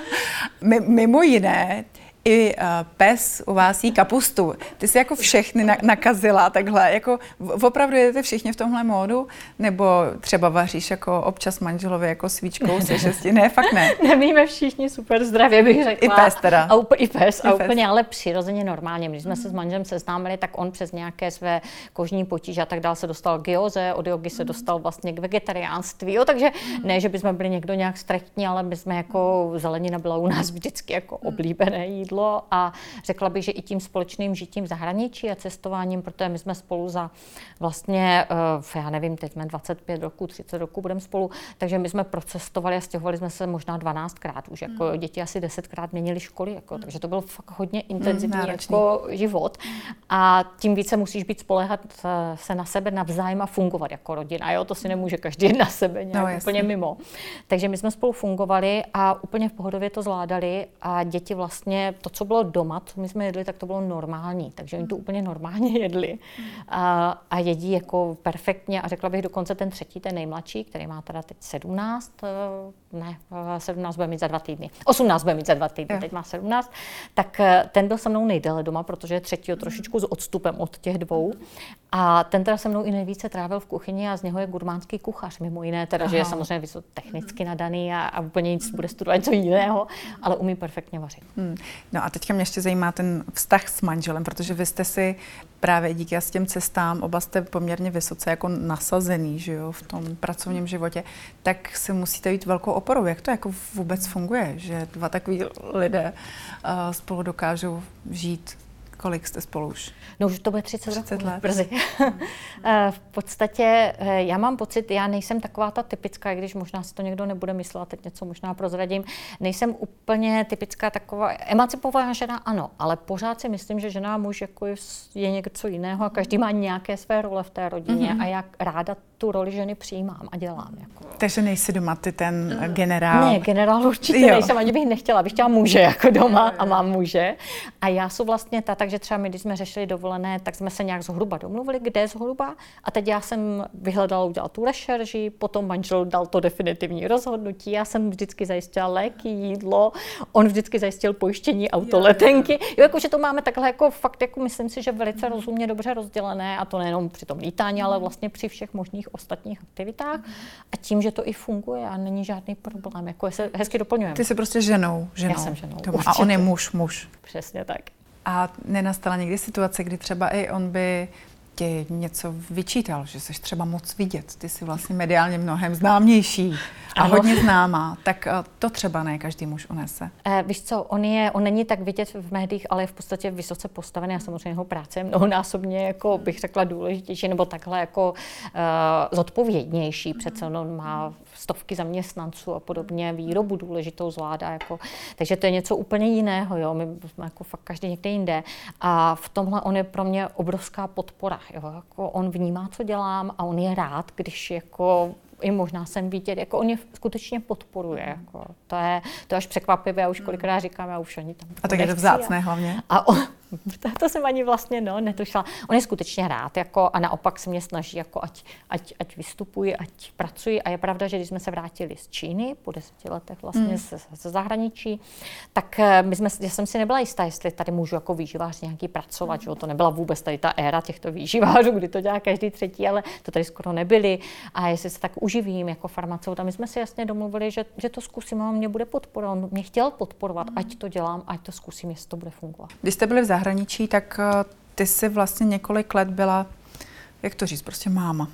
Mimo 0.86 1.22
jiné, 1.22 1.84
i 2.24 2.54
uh, 2.56 2.62
pes 2.96 3.42
u 3.46 3.54
vás 3.54 3.84
jí 3.84 3.92
kapustu. 3.92 4.54
Ty 4.78 4.88
jsi 4.88 4.98
jako 4.98 5.16
všechny 5.16 5.64
na, 5.64 5.76
nakazila 5.82 6.50
takhle. 6.50 6.92
Jako 6.92 7.18
opravdu 7.62 7.96
jedete 7.96 8.22
všichni 8.22 8.52
v 8.52 8.56
tomhle 8.56 8.84
módu? 8.84 9.26
Nebo 9.58 9.84
třeba 10.20 10.48
vaříš 10.48 10.90
jako 10.90 11.22
občas 11.22 11.60
manželovi 11.60 12.08
jako 12.08 12.28
svíčkou 12.28 12.80
se 12.80 12.98
šesti? 12.98 13.32
Ne, 13.32 13.48
fakt 13.48 13.72
ne. 13.72 13.90
Nevíme 14.08 14.46
všichni 14.46 14.90
super 14.90 15.24
zdravě, 15.24 15.62
bych 15.62 15.84
řekla. 15.84 16.08
I 16.16 16.24
pes 16.24 16.34
teda. 16.34 16.62
A, 16.62 16.74
up, 16.74 16.92
I 16.96 17.08
pes, 17.08 17.44
I 17.44 17.48
a 17.48 17.52
pes. 17.52 17.64
úplně, 17.64 17.86
ale 17.86 18.02
přirozeně 18.02 18.64
normálně. 18.64 19.08
Když 19.08 19.22
jsme 19.22 19.36
se 19.36 19.48
s 19.48 19.52
manželem 19.52 19.84
seznámili, 19.84 20.36
tak 20.36 20.50
on 20.58 20.70
přes 20.70 20.92
nějaké 20.92 21.30
své 21.30 21.60
kožní 21.92 22.24
potíže 22.24 22.62
a 22.62 22.66
tak 22.66 22.80
dále 22.80 22.96
se 22.96 23.06
dostal 23.06 23.38
k 23.38 23.48
joze, 23.48 23.94
od 23.94 24.06
jogy 24.06 24.30
se 24.30 24.44
dostal 24.44 24.78
vlastně 24.78 25.12
k 25.12 25.18
vegetariánství. 25.18 26.12
Jo, 26.12 26.24
takže 26.24 26.50
ne, 26.84 27.00
že 27.00 27.08
bychom 27.08 27.36
byli 27.36 27.50
někdo 27.50 27.74
nějak 27.74 27.96
strechtní, 27.96 28.46
ale 28.46 28.62
my 28.62 28.76
jsme 28.76 28.96
jako 28.96 29.52
zelenina 29.56 29.98
byla 29.98 30.16
u 30.16 30.26
nás 30.26 30.50
vždycky 30.50 30.92
jako 30.92 31.16
oblíbené 31.16 31.86
jídlo 31.86 32.13
jídlo 32.14 32.42
a 32.50 32.72
řekla 33.04 33.28
bych, 33.28 33.44
že 33.44 33.52
i 33.52 33.62
tím 33.62 33.80
společným 33.80 34.34
žitím 34.34 34.64
v 34.64 34.66
zahraničí 34.66 35.30
a 35.30 35.34
cestováním, 35.34 36.02
protože 36.02 36.28
my 36.28 36.38
jsme 36.38 36.54
spolu 36.54 36.88
za 36.88 37.10
vlastně, 37.60 38.26
eh, 38.74 38.78
já 38.78 38.90
nevím, 38.90 39.16
teď 39.16 39.32
jsme 39.32 39.46
25 39.46 40.02
roků, 40.02 40.26
30 40.26 40.58
roků 40.58 40.80
budeme 40.80 41.00
spolu, 41.00 41.30
takže 41.58 41.78
my 41.78 41.88
jsme 41.88 42.04
procestovali 42.04 42.76
a 42.76 42.80
stěhovali 42.80 43.16
jsme 43.16 43.30
se 43.30 43.46
možná 43.46 43.78
12krát 43.78 44.42
už, 44.50 44.62
jako 44.62 44.84
hmm. 44.84 45.00
děti 45.00 45.22
asi 45.22 45.40
10krát 45.40 45.88
měnili 45.92 46.20
školy, 46.20 46.54
jako, 46.54 46.78
takže 46.78 46.98
to 46.98 47.08
byl 47.08 47.20
fakt 47.20 47.58
hodně 47.58 47.82
hmm, 47.88 47.96
intenzivní 47.96 48.38
hmm, 48.38 48.50
jako 48.50 49.06
život 49.08 49.58
a 50.08 50.44
tím 50.58 50.74
více 50.74 50.96
musíš 50.96 51.24
být 51.24 51.40
spolehat 51.40 51.80
eh, 52.04 52.36
se 52.36 52.54
na 52.54 52.64
sebe 52.64 52.90
navzájem 52.90 53.42
a 53.42 53.46
fungovat 53.46 53.90
jako 53.90 54.14
rodina, 54.14 54.52
jo, 54.52 54.64
to 54.64 54.74
si 54.74 54.88
nemůže 54.88 55.16
každý 55.16 55.52
na 55.52 55.66
sebe 55.66 56.04
nějak 56.04 56.32
no, 56.32 56.38
úplně 56.38 56.62
mimo. 56.62 56.96
Takže 57.48 57.68
my 57.68 57.76
jsme 57.76 57.90
spolu 57.90 58.12
fungovali 58.12 58.82
a 58.94 59.22
úplně 59.22 59.48
v 59.48 59.52
pohodově 59.52 59.90
to 59.90 60.02
zvládali 60.02 60.66
a 60.82 61.04
děti 61.04 61.34
vlastně 61.34 61.94
to, 62.04 62.10
co 62.10 62.24
bylo 62.24 62.42
doma, 62.42 62.80
co 62.80 63.00
my 63.00 63.08
jsme 63.08 63.24
jedli, 63.26 63.44
tak 63.44 63.56
to 63.56 63.66
bylo 63.66 63.80
normální. 63.80 64.50
Takže 64.54 64.76
oni 64.76 64.86
to 64.86 64.96
úplně 64.96 65.22
normálně 65.22 65.78
jedli. 65.82 66.18
A, 66.68 67.10
a 67.30 67.38
jedí 67.38 67.72
jako 67.72 68.16
perfektně. 68.22 68.82
A 68.82 68.88
řekla 68.88 69.08
bych 69.08 69.22
dokonce 69.22 69.54
ten 69.54 69.70
třetí, 69.70 70.00
ten 70.00 70.14
nejmladší, 70.14 70.64
který 70.64 70.86
má 70.86 71.02
teda 71.02 71.22
teď 71.22 71.36
17, 71.40 72.12
eh, 72.24 72.28
ne, 72.92 73.18
17 73.58 73.96
bude 73.96 74.06
mít 74.06 74.20
za 74.20 74.26
dva 74.28 74.38
týdny. 74.38 74.70
18 74.84 75.22
bude 75.22 75.34
mít 75.34 75.46
za 75.46 75.54
dva 75.54 75.68
týdny, 75.68 75.98
teď 76.00 76.12
má 76.12 76.22
17. 76.22 76.72
Tak 77.14 77.40
eh, 77.40 77.70
ten 77.72 77.88
byl 77.88 77.98
se 77.98 78.08
mnou 78.08 78.26
nejdéle 78.26 78.62
doma, 78.62 78.82
protože 78.82 79.14
je 79.14 79.20
třetí 79.20 79.52
trošičku 79.56 80.00
s 80.00 80.12
odstupem 80.12 80.54
od 80.58 80.78
těch 80.78 80.98
dvou. 80.98 81.32
A 81.96 82.24
ten 82.24 82.44
teda 82.44 82.56
se 82.56 82.68
mnou 82.68 82.82
i 82.82 82.90
nejvíce 82.90 83.28
trávil 83.28 83.60
v 83.60 83.66
kuchyni 83.66 84.08
a 84.08 84.16
z 84.16 84.22
něho 84.22 84.38
je 84.38 84.46
gurmánský 84.46 84.98
kuchař, 84.98 85.38
mimo 85.38 85.62
jiné, 85.62 85.86
teda, 85.86 86.04
Aha. 86.04 86.10
že 86.10 86.16
je 86.16 86.24
samozřejmě 86.24 86.58
vysoce 86.58 86.86
technicky 86.94 87.44
nadaný 87.44 87.94
a, 87.94 88.00
a 88.00 88.20
úplně 88.20 88.50
nic 88.50 88.70
bude 88.70 88.88
studovat 88.88 89.16
něco 89.16 89.32
jiného, 89.32 89.86
ale 90.22 90.36
umí 90.36 90.56
perfektně 90.56 90.98
vařit. 90.98 91.22
Hmm. 91.36 91.56
No 91.92 92.04
a 92.04 92.10
teďka 92.10 92.34
mě 92.34 92.42
ještě 92.42 92.60
zajímá 92.60 92.92
ten 92.92 93.24
vztah 93.32 93.68
s 93.68 93.82
manželem, 93.82 94.24
protože 94.24 94.54
vy 94.54 94.66
jste 94.66 94.84
si 94.84 95.16
právě 95.60 95.94
díky 95.94 96.16
s 96.16 96.30
těm 96.30 96.46
cestám, 96.46 97.02
oba 97.02 97.20
jste 97.20 97.42
poměrně 97.42 97.90
vysoce 97.90 98.30
jako 98.30 98.48
nasazený, 98.48 99.38
že 99.38 99.52
jo, 99.52 99.72
v 99.72 99.82
tom 99.82 100.16
pracovním 100.16 100.66
životě, 100.66 101.04
tak 101.42 101.76
se 101.76 101.92
musíte 101.92 102.30
být 102.30 102.46
velkou 102.46 102.72
oporou. 102.72 103.04
Jak 103.04 103.20
to 103.20 103.30
jako 103.30 103.50
vůbec 103.74 104.06
funguje, 104.06 104.54
že 104.56 104.88
dva 104.92 105.08
takový 105.08 105.44
lidé 105.72 106.12
uh, 106.64 106.92
spolu 106.92 107.22
dokážou 107.22 107.82
žít 108.10 108.63
Kolik 108.96 109.26
jste 109.26 109.40
spolu 109.40 109.68
už? 109.68 109.92
No 110.20 110.26
už 110.26 110.38
to 110.38 110.50
bude 110.50 110.62
30, 110.62 110.90
30 110.90 111.22
let. 111.22 111.42
Brzy. 111.42 111.68
Eh, 112.66 112.90
v 112.90 112.98
podstatě 112.98 113.94
eh, 113.98 114.22
já 114.22 114.38
mám 114.38 114.56
pocit, 114.56 114.90
já 114.90 115.06
nejsem 115.06 115.40
taková 115.40 115.70
ta 115.70 115.82
typická, 115.82 116.34
když 116.34 116.54
možná 116.54 116.82
si 116.82 116.94
to 116.94 117.02
někdo 117.02 117.26
nebude 117.26 117.52
myslet, 117.52 117.88
teď 117.88 118.04
něco 118.04 118.24
možná 118.24 118.54
prozradím, 118.54 119.04
nejsem 119.40 119.74
úplně 119.78 120.46
typická 120.48 120.90
taková, 120.90 121.32
emancipovaná 121.46 122.12
žena 122.12 122.36
ano, 122.36 122.70
ale 122.78 122.96
pořád 122.96 123.40
si 123.40 123.48
myslím, 123.48 123.80
že 123.80 123.90
žena 123.90 124.14
a 124.14 124.18
muž 124.18 124.40
jako 124.40 124.66
je 125.14 125.30
něco 125.30 125.68
jiného 125.68 126.04
a 126.04 126.10
každý 126.10 126.38
má 126.38 126.50
nějaké 126.50 126.96
své 126.96 127.22
role 127.22 127.42
v 127.42 127.50
té 127.50 127.68
rodině 127.68 128.08
mm-hmm. 128.08 128.22
a 128.22 128.26
já 128.26 128.44
ráda 128.60 128.96
tu 129.18 129.32
roli 129.32 129.52
ženy 129.52 129.74
přijímám 129.74 130.28
a 130.32 130.36
dělám. 130.36 130.74
Jako. 130.80 131.04
Takže 131.18 131.42
nejsi 131.42 131.72
doma 131.72 131.94
ty 131.94 132.12
ten 132.12 132.58
generál? 132.72 133.32
Ne, 133.32 133.38
generál 133.38 133.86
určitě 133.86 134.20
jo. 134.20 134.30
nejsem, 134.30 134.58
ani 134.58 134.72
bych 134.72 134.86
nechtěla, 134.86 135.22
bych 135.22 135.32
chtěla 135.32 135.48
muže 135.48 135.80
jako 135.80 136.10
doma 136.10 136.52
a 136.58 136.64
mám 136.64 136.90
muže. 136.90 137.34
A 137.80 137.88
já 137.88 138.08
jsem 138.08 138.26
vlastně 138.26 138.62
ta, 138.62 138.74
tak, 138.84 138.90
že 138.90 138.98
třeba 138.98 139.18
my, 139.18 139.28
když 139.28 139.42
jsme 139.42 139.56
řešili 139.56 139.86
dovolené, 139.86 140.40
tak 140.40 140.54
jsme 140.54 140.70
se 140.70 140.84
nějak 140.84 141.02
zhruba 141.02 141.38
domluvili, 141.38 141.80
kde 141.80 142.08
zhruba. 142.08 142.56
A 142.84 142.90
teď 142.90 143.08
já 143.08 143.20
jsem 143.20 143.64
vyhledala, 143.74 144.24
udělala 144.24 144.48
tu 144.48 144.64
rešerži, 144.64 145.30
potom 145.30 145.66
manžel 145.66 146.04
dal 146.04 146.26
to 146.26 146.40
definitivní 146.40 147.08
rozhodnutí. 147.08 147.70
Já 147.70 147.84
jsem 147.84 148.10
vždycky 148.10 148.46
zajistila 148.46 148.86
léky, 148.86 149.28
jídlo, 149.28 149.92
on 150.32 150.46
vždycky 150.46 150.78
zajistil 150.78 151.12
pojištění 151.12 151.70
autoletenky. 151.70 152.52
Jo, 152.52 152.82
jakože 152.82 153.08
to 153.08 153.18
máme 153.18 153.42
takhle 153.42 153.66
jako 153.66 153.90
fakt, 153.90 154.22
jako 154.22 154.40
myslím 154.40 154.68
si, 154.68 154.82
že 154.82 154.92
velice 154.92 155.28
rozumně 155.28 155.66
dobře 155.66 155.94
rozdělené 155.94 156.58
a 156.58 156.64
to 156.64 156.78
nejenom 156.78 157.08
při 157.08 157.26
tom 157.26 157.38
lítání, 157.38 157.82
ale 157.82 157.98
vlastně 157.98 158.28
při 158.28 158.48
všech 158.48 158.74
možných 158.74 159.14
ostatních 159.14 159.62
aktivitách. 159.62 160.20
A 160.72 160.76
tím, 160.76 161.02
že 161.02 161.10
to 161.10 161.28
i 161.28 161.32
funguje 161.32 161.88
a 161.88 161.96
není 161.96 162.24
žádný 162.24 162.54
problém, 162.54 163.08
jako 163.08 163.30
se 163.30 163.50
hezky 163.54 163.78
doplňujeme. 163.78 164.16
Ty 164.16 164.24
jsi 164.24 164.34
prostě 164.34 164.60
ženou, 164.60 165.08
ženou. 165.14 165.34
Já 165.34 165.38
jsem 165.38 165.54
ženou. 165.54 165.76
A 166.06 166.18
on 166.18 166.30
je 166.30 166.38
muž, 166.38 166.72
muž. 166.72 167.08
Přesně 167.22 167.64
tak. 167.64 168.03
A 168.24 168.52
nenastala 168.64 169.16
někdy 169.16 169.38
situace, 169.38 169.84
kdy 169.84 169.98
třeba 169.98 170.28
i 170.28 170.50
on 170.50 170.70
by 170.70 171.08
ti 171.54 171.86
něco 171.90 172.34
vyčítal, 172.50 173.06
že 173.06 173.20
jsi 173.20 173.32
třeba 173.32 173.64
moc 173.64 173.96
vidět, 173.98 174.36
ty 174.38 174.48
jsi 174.48 174.64
vlastně 174.64 174.94
mediálně 174.94 175.38
mnohem 175.38 175.74
známější 175.74 176.54
a 176.96 177.02
ano. 177.02 177.14
hodně 177.14 177.36
známá, 177.36 177.98
tak 178.02 178.26
eh, 178.26 178.32
to 178.58 178.70
třeba 178.70 179.02
ne 179.02 179.18
každý 179.18 179.46
muž 179.46 179.66
unese. 179.70 180.10
Eh, 180.24 180.44
víš 180.46 180.62
co, 180.62 180.82
on, 180.82 181.04
je, 181.04 181.30
on 181.30 181.42
není 181.42 181.64
tak 181.64 181.80
vidět 181.80 182.14
v 182.14 182.32
médiích, 182.32 182.66
ale 182.70 182.82
je 182.82 182.86
v 182.86 182.92
podstatě 182.92 183.30
vysoce 183.30 183.68
postavený 183.68 184.14
a 184.14 184.18
samozřejmě 184.18 184.50
jeho 184.50 184.64
práce 184.64 185.00
je 185.00 185.04
mnohonásobně, 185.04 185.86
jako 185.86 186.18
bych 186.18 186.40
řekla, 186.40 186.64
důležitější 186.64 187.28
nebo 187.28 187.44
takhle 187.44 187.80
jako 187.80 188.10
uh, 188.10 188.60
zodpovědnější. 189.12 190.14
Přece 190.14 190.46
on 190.46 190.76
má 190.76 191.14
stovky 191.34 191.74
zaměstnanců 191.74 192.54
a 192.54 192.60
podobně, 192.60 193.12
výrobu 193.12 193.56
důležitou 193.56 194.10
zvládá. 194.10 194.50
Jako, 194.50 194.78
takže 195.16 195.36
to 195.36 195.46
je 195.46 195.52
něco 195.52 195.76
úplně 195.76 196.06
jiného, 196.06 196.58
jo? 196.58 196.74
my 196.74 196.86
jsme 197.06 197.24
jako 197.24 197.44
fakt 197.44 197.60
každý 197.64 197.88
někde 197.88 198.10
jinde. 198.10 198.42
A 198.80 199.14
v 199.14 199.28
tomhle 199.28 199.60
on 199.60 199.76
je 199.76 199.84
pro 199.84 200.04
mě 200.04 200.28
obrovská 200.28 200.86
podpora. 200.86 201.40
Jo? 201.54 201.72
Jako 201.74 202.10
on 202.10 202.30
vnímá, 202.30 202.68
co 202.72 202.82
dělám 202.82 203.34
a 203.38 203.44
on 203.44 203.58
je 203.58 203.74
rád, 203.74 204.12
když 204.14 204.50
jako 204.50 205.14
i 205.40 205.50
možná 205.50 205.86
jsem 205.86 206.10
vidět, 206.10 206.38
jako 206.38 206.58
on 206.58 206.70
je 206.70 206.76
skutečně 206.94 207.40
podporuje. 207.40 208.16
Jako. 208.18 208.44
To, 208.66 208.76
je, 208.76 209.02
to 209.26 209.34
je 209.34 209.36
až 209.36 209.46
překvapivé, 209.46 210.02
já 210.02 210.08
už 210.08 210.20
kolikrát 210.20 210.58
říkám, 210.58 210.88
já 210.88 210.98
už 210.98 211.18
ani 211.18 211.34
tam 211.34 211.48
A 211.62 211.68
tak 211.68 211.78
je 211.78 211.86
to 211.86 211.94
vzácné 211.94 212.36
a, 212.36 212.40
hlavně. 212.40 212.82
A 212.88 213.08
on, 213.08 213.18
to 213.98 214.08
jsem 214.08 214.26
ani 214.26 214.44
vlastně 214.44 214.80
no, 214.80 215.00
netušila. 215.00 215.44
On 215.68 215.76
je 215.76 215.82
skutečně 215.82 216.28
rád 216.28 216.56
jako, 216.56 216.90
a 216.92 216.98
naopak 216.98 217.38
se 217.38 217.50
mě 217.50 217.60
snaží, 217.60 217.96
jako 217.96 218.20
ať, 218.22 218.44
ať, 218.70 218.94
ať 219.00 219.16
vystupuji, 219.16 219.76
ať 219.76 220.12
pracuji. 220.16 220.62
A 220.62 220.70
je 220.70 220.78
pravda, 220.78 221.06
že 221.06 221.16
když 221.16 221.28
jsme 221.28 221.40
se 221.40 221.50
vrátili 221.50 221.96
z 221.96 222.08
Číny 222.08 222.56
po 222.62 222.72
deseti 222.72 223.10
letech 223.10 223.42
vlastně 223.42 223.62
mm. 223.62 223.76
ze, 223.76 223.98
ze 224.12 224.30
zahraničí, 224.30 225.00
tak 225.52 225.78
eh, 225.78 226.02
my 226.02 226.16
jsme, 226.16 226.28
já 226.40 226.50
jsem 226.50 226.66
si 226.66 226.78
nebyla 226.78 226.98
jistá, 226.98 227.24
jestli 227.24 227.50
tady 227.50 227.72
můžu 227.72 227.94
jako 227.94 228.14
výživář 228.14 228.60
nějaký 228.60 228.88
pracovat. 228.88 229.40
Že? 229.40 229.50
To 229.58 229.66
nebyla 229.66 229.90
vůbec 229.90 230.22
tady 230.22 230.38
ta 230.38 230.50
éra 230.56 230.80
těchto 230.80 231.12
výživářů, 231.12 231.70
kdy 231.70 231.88
to 231.88 232.00
dělá 232.00 232.20
každý 232.20 232.50
třetí, 232.50 232.88
ale 232.88 233.02
to 233.22 233.30
tady 233.30 233.44
skoro 233.44 233.72
nebyli. 233.72 234.18
A 234.54 234.68
jestli 234.68 234.90
se 234.90 235.00
tak 235.00 235.12
uživím 235.20 235.68
jako 235.68 235.88
farmaceut. 235.88 236.40
A 236.40 236.42
my 236.42 236.52
jsme 236.52 236.66
si 236.66 236.78
jasně 236.78 237.04
domluvili, 237.04 237.50
že, 237.50 237.64
že 237.76 237.88
to 237.88 238.00
zkusím 238.00 238.42
a 238.42 238.50
on 238.50 238.56
mě 238.56 238.68
bude 238.68 238.84
podporovat. 238.84 239.32
On 239.32 239.48
mě 239.50 239.62
chtěl 239.62 239.90
podporovat, 239.90 240.50
mm. 240.50 240.58
ať 240.58 240.76
to 240.76 240.88
dělám, 240.88 241.22
ať 241.26 241.40
to 241.40 241.52
zkusím, 241.52 241.90
jestli 241.90 242.08
to 242.08 242.16
bude 242.16 242.30
fungovat. 242.30 242.70
Když 242.82 242.94
jste 242.94 243.06
byli 243.06 243.20
v 243.20 243.24
zahraničí, 243.24 243.43
tak 243.88 244.20
eh, 244.22 244.44
ty 244.74 244.86
jsi 244.86 245.08
vlastně 245.08 245.46
několik 245.46 245.94
let 245.94 246.08
byla, 246.10 246.46
jak 247.22 247.34
to 247.34 247.46
říct, 247.46 247.62
prostě 247.62 247.90
máma. 247.90 248.28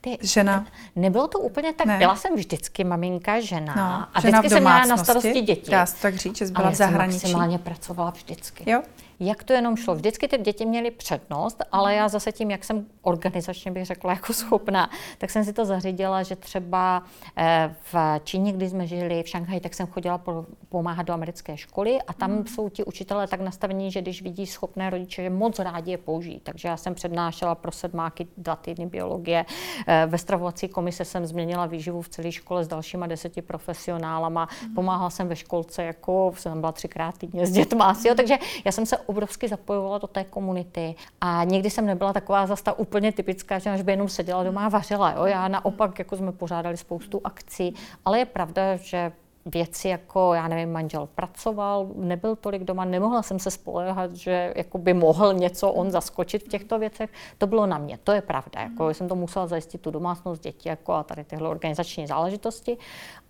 Ty, 0.00 0.18
žena. 0.22 0.66
Nebylo 0.96 1.28
to 1.28 1.38
úplně 1.38 1.72
tak. 1.72 1.86
Ne. 1.86 1.98
Byla 1.98 2.16
jsem 2.16 2.34
vždycky 2.36 2.84
maminka, 2.84 3.40
žena. 3.40 3.74
No, 3.76 4.06
a 4.14 4.20
žena 4.20 4.40
vždycky 4.40 4.54
jsem 4.54 4.62
měla 4.62 4.86
na 4.86 4.96
starosti 4.96 5.40
děti. 5.40 5.70
Dá 5.70 5.86
se 5.86 5.96
tak 6.02 6.16
říct, 6.16 6.36
že 6.36 6.46
jsi 6.46 6.52
byla 6.52 6.64
ale 6.64 6.74
v 6.74 6.76
zahraničí. 6.76 7.20
jsem 7.20 7.30
maximálně 7.30 7.58
pracovala 7.58 8.10
vždycky. 8.10 8.70
Jo? 8.70 8.82
Jak 9.26 9.44
to 9.44 9.52
jenom 9.52 9.76
šlo. 9.76 9.94
Vždycky 9.94 10.28
ty 10.28 10.38
děti 10.38 10.66
měly 10.66 10.90
přednost, 10.90 11.62
ale 11.72 11.94
já 11.94 12.08
zase 12.08 12.32
tím, 12.32 12.50
jak 12.50 12.64
jsem 12.64 12.86
organizačně 13.02 13.70
bych 13.70 13.86
řekla 13.86 14.12
jako 14.12 14.32
schopná, 14.32 14.90
tak 15.18 15.30
jsem 15.30 15.44
si 15.44 15.52
to 15.52 15.64
zařídila, 15.64 16.22
že 16.22 16.36
třeba 16.36 17.02
eh, 17.36 17.74
v 17.92 18.20
Číně, 18.24 18.52
kdy 18.52 18.68
jsme 18.68 18.86
žili 18.86 19.22
v 19.22 19.28
Šanghaji, 19.28 19.60
tak 19.60 19.74
jsem 19.74 19.86
chodila 19.86 20.20
pomáhat 20.68 21.02
do 21.02 21.12
americké 21.12 21.56
školy 21.56 21.98
a 22.06 22.12
tam 22.12 22.30
mm. 22.30 22.46
jsou 22.46 22.68
ti 22.68 22.84
učitelé 22.84 23.26
tak 23.26 23.40
nastavení, 23.40 23.90
že 23.90 24.02
když 24.02 24.22
vidí 24.22 24.46
schopné 24.46 24.90
rodiče, 24.90 25.22
že 25.22 25.30
moc 25.30 25.58
rádi 25.58 25.90
je 25.90 25.98
použijí. 25.98 26.40
Takže 26.40 26.68
já 26.68 26.76
jsem 26.76 26.94
přednášela 26.94 27.54
pro 27.54 27.72
sedmáky 27.72 28.26
dva 28.36 28.56
týdny 28.56 28.86
biologie. 28.86 29.44
Eh, 29.86 30.06
ve 30.06 30.18
stravovací 30.18 30.68
komise 30.68 31.04
jsem 31.04 31.26
změnila 31.26 31.66
výživu 31.66 32.02
v 32.02 32.08
celé 32.08 32.32
škole 32.32 32.64
s 32.64 32.68
dalšíma 32.68 33.06
deseti 33.06 33.42
profesionálama. 33.42 34.48
Mm. 34.68 34.74
Pomáhala 34.74 35.10
jsem 35.10 35.28
ve 35.28 35.36
školce, 35.36 35.82
jako 35.82 36.32
jsem 36.36 36.60
byla 36.60 36.72
třikrát 36.72 37.18
týdně 37.18 37.46
s 37.46 37.50
dětma. 37.50 37.92
Mm. 37.92 38.16
Takže 38.16 38.38
já 38.64 38.72
jsem 38.72 38.86
se 38.86 38.96
obrovsky 39.12 39.48
zapojovala 39.48 39.98
do 39.98 40.06
té 40.06 40.24
komunity 40.24 40.94
a 41.20 41.44
nikdy 41.44 41.70
jsem 41.70 41.86
nebyla 41.86 42.12
taková 42.12 42.46
zase 42.46 42.62
ta 42.64 42.72
úplně 42.72 43.12
typická, 43.12 43.58
že 43.58 43.70
až 43.70 43.82
by 43.82 43.92
jenom 43.92 44.08
seděla 44.08 44.42
doma 44.42 44.66
a 44.66 44.68
vařila. 44.68 45.12
Jo? 45.12 45.24
Já 45.24 45.48
naopak, 45.48 45.98
jako 45.98 46.16
jsme 46.16 46.32
pořádali 46.32 46.76
spoustu 46.76 47.20
akcí, 47.24 47.74
ale 48.04 48.18
je 48.18 48.24
pravda, 48.24 48.76
že 48.76 49.12
věci 49.46 49.88
jako, 49.88 50.34
já 50.34 50.48
nevím, 50.48 50.72
manžel 50.72 51.08
pracoval, 51.14 51.88
nebyl 51.94 52.36
tolik 52.36 52.62
doma, 52.64 52.84
nemohla 52.84 53.22
jsem 53.22 53.38
se 53.38 53.50
spolehat, 53.50 54.12
že 54.12 54.52
jako 54.56 54.78
by 54.78 54.94
mohl 54.94 55.34
něco 55.34 55.72
on 55.72 55.90
zaskočit 55.90 56.42
v 56.42 56.48
těchto 56.48 56.78
věcech. 56.78 57.10
To 57.38 57.46
bylo 57.46 57.66
na 57.66 57.78
mě, 57.78 57.98
to 58.04 58.12
je 58.12 58.20
pravda. 58.20 58.60
Jako, 58.60 58.94
jsem 58.94 59.08
to 59.08 59.14
musela 59.14 59.46
zajistit 59.46 59.80
tu 59.80 59.90
domácnost, 59.90 60.42
děti 60.42 60.68
jako 60.68 60.92
a 60.92 61.02
tady 61.02 61.24
tyhle 61.24 61.48
organizační 61.48 62.06
záležitosti, 62.06 62.76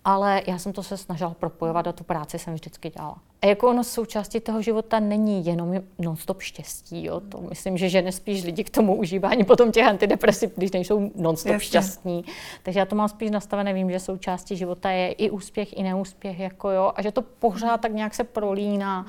ale 0.05 0.41
já 0.47 0.57
jsem 0.57 0.73
to 0.73 0.83
se 0.83 0.97
snažila 0.97 1.33
propojovat 1.33 1.87
a 1.87 1.91
tu 1.91 2.03
práci 2.03 2.39
jsem 2.39 2.53
vždycky 2.53 2.89
dělala. 2.89 3.17
A 3.41 3.45
jako 3.45 3.69
ono 3.69 3.83
součástí 3.83 4.39
toho 4.39 4.61
života 4.61 4.99
není 4.99 5.45
jenom 5.45 5.73
non-stop 5.99 6.41
štěstí. 6.41 7.05
Jo? 7.05 7.19
To 7.19 7.41
myslím, 7.41 7.77
že 7.77 7.89
žene 7.89 8.11
spíš 8.11 8.43
lidi 8.43 8.63
k 8.63 8.69
tomu 8.69 8.95
užívání 8.95 9.43
potom 9.43 9.71
těch 9.71 9.87
antidepresiv, 9.87 10.51
když 10.55 10.71
nejsou 10.71 11.11
non-stop 11.15 11.51
Jasně. 11.51 11.67
šťastní. 11.67 12.25
Takže 12.63 12.79
já 12.79 12.85
to 12.85 12.95
mám 12.95 13.09
spíš 13.09 13.31
nastavené, 13.31 13.73
vím, 13.73 13.91
že 13.91 13.99
součástí 13.99 14.55
života 14.55 14.89
je 14.89 15.11
i 15.11 15.29
úspěch, 15.29 15.77
i 15.77 15.83
neúspěch, 15.83 16.39
jako 16.39 16.69
jo, 16.69 16.91
a 16.95 17.01
že 17.01 17.11
to 17.11 17.21
pořád 17.21 17.81
tak 17.81 17.93
nějak 17.93 18.13
se 18.13 18.23
prolíná 18.23 19.05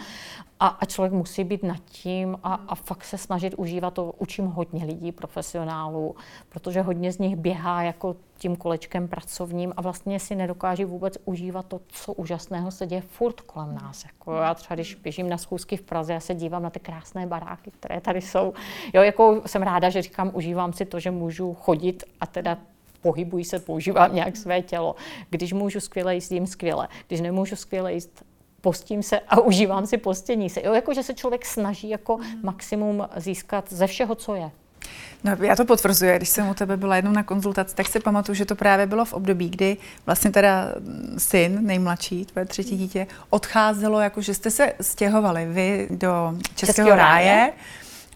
a, 0.64 0.66
a 0.68 0.84
člověk 0.84 1.12
musí 1.12 1.44
být 1.44 1.62
nad 1.62 1.80
tím 1.84 2.38
a, 2.42 2.54
a 2.54 2.74
fakt 2.74 3.04
se 3.04 3.18
snažit 3.18 3.54
užívat 3.54 3.94
to. 3.94 4.14
Učím 4.18 4.46
hodně 4.46 4.84
lidí, 4.84 5.12
profesionálů, 5.12 6.14
protože 6.48 6.82
hodně 6.82 7.12
z 7.12 7.18
nich 7.18 7.36
běhá 7.36 7.82
jako 7.82 8.16
tím 8.38 8.56
kolečkem 8.56 9.08
pracovním 9.08 9.72
a 9.76 9.82
vlastně 9.82 10.20
si 10.20 10.34
nedokáží 10.34 10.84
vůbec 10.84 11.18
užívat 11.24 11.66
to, 11.66 11.80
co 11.88 12.12
úžasného 12.12 12.70
se 12.70 12.86
děje 12.86 13.00
furt 13.00 13.40
kolem 13.40 13.74
nás. 13.74 14.04
Jako 14.04 14.32
já 14.32 14.54
třeba, 14.54 14.74
když 14.74 14.94
běžím 14.94 15.28
na 15.28 15.38
schůzky 15.38 15.76
v 15.76 15.82
Praze, 15.82 16.12
já 16.12 16.20
se 16.20 16.34
dívám 16.34 16.62
na 16.62 16.70
ty 16.70 16.80
krásné 16.80 17.26
baráky, 17.26 17.70
které 17.70 18.00
tady 18.00 18.20
jsou. 18.20 18.52
Jo, 18.92 19.02
jako 19.02 19.42
jsem 19.46 19.62
ráda, 19.62 19.90
že 19.90 20.02
říkám, 20.02 20.30
užívám 20.34 20.72
si 20.72 20.84
to, 20.84 21.00
že 21.00 21.10
můžu 21.10 21.54
chodit 21.54 22.04
a 22.20 22.26
teda 22.26 22.58
pohybuji 23.00 23.44
se, 23.44 23.58
používám 23.58 24.14
nějak 24.14 24.36
své 24.36 24.62
tělo. 24.62 24.96
Když 25.30 25.52
můžu 25.52 25.80
skvěle 25.80 26.14
jíst, 26.14 26.32
jím 26.32 26.46
skvěle. 26.46 26.88
Když 27.08 27.20
nemůžu 27.20 27.56
skvěle 27.56 27.92
jíst, 27.94 28.24
postím 28.64 29.02
se 29.02 29.20
a 29.28 29.40
užívám 29.50 29.86
si 29.86 29.96
postění 29.96 30.50
se. 30.50 30.60
Jo, 30.64 30.74
jako, 30.74 30.94
že 30.94 31.02
se 31.02 31.14
člověk 31.14 31.46
snaží 31.46 31.88
jako 31.88 32.18
maximum 32.42 33.08
získat 33.16 33.64
ze 33.68 33.86
všeho, 33.86 34.14
co 34.14 34.34
je. 34.34 34.50
No, 35.24 35.36
já 35.40 35.56
to 35.56 35.64
potvrzuji, 35.64 36.16
když 36.16 36.28
jsem 36.28 36.48
u 36.48 36.54
tebe 36.54 36.76
byla 36.76 36.96
jednou 36.96 37.12
na 37.12 37.22
konzultaci, 37.22 37.74
tak 37.74 37.88
si 37.88 38.00
pamatuju, 38.00 38.36
že 38.36 38.44
to 38.44 38.54
právě 38.54 38.86
bylo 38.86 39.04
v 39.04 39.12
období, 39.12 39.48
kdy 39.48 39.76
vlastně 40.06 40.30
teda 40.30 40.68
syn, 41.18 41.58
nejmladší, 41.66 42.24
tvoje 42.24 42.46
třetí 42.46 42.76
dítě, 42.76 43.06
odcházelo, 43.30 44.00
jako 44.00 44.20
že 44.20 44.34
jste 44.34 44.50
se 44.50 44.72
stěhovali 44.80 45.46
vy 45.46 45.88
do 45.90 46.34
Českého, 46.36 46.54
Českého 46.54 46.88
ráje, 46.88 47.30
ráje 47.30 47.52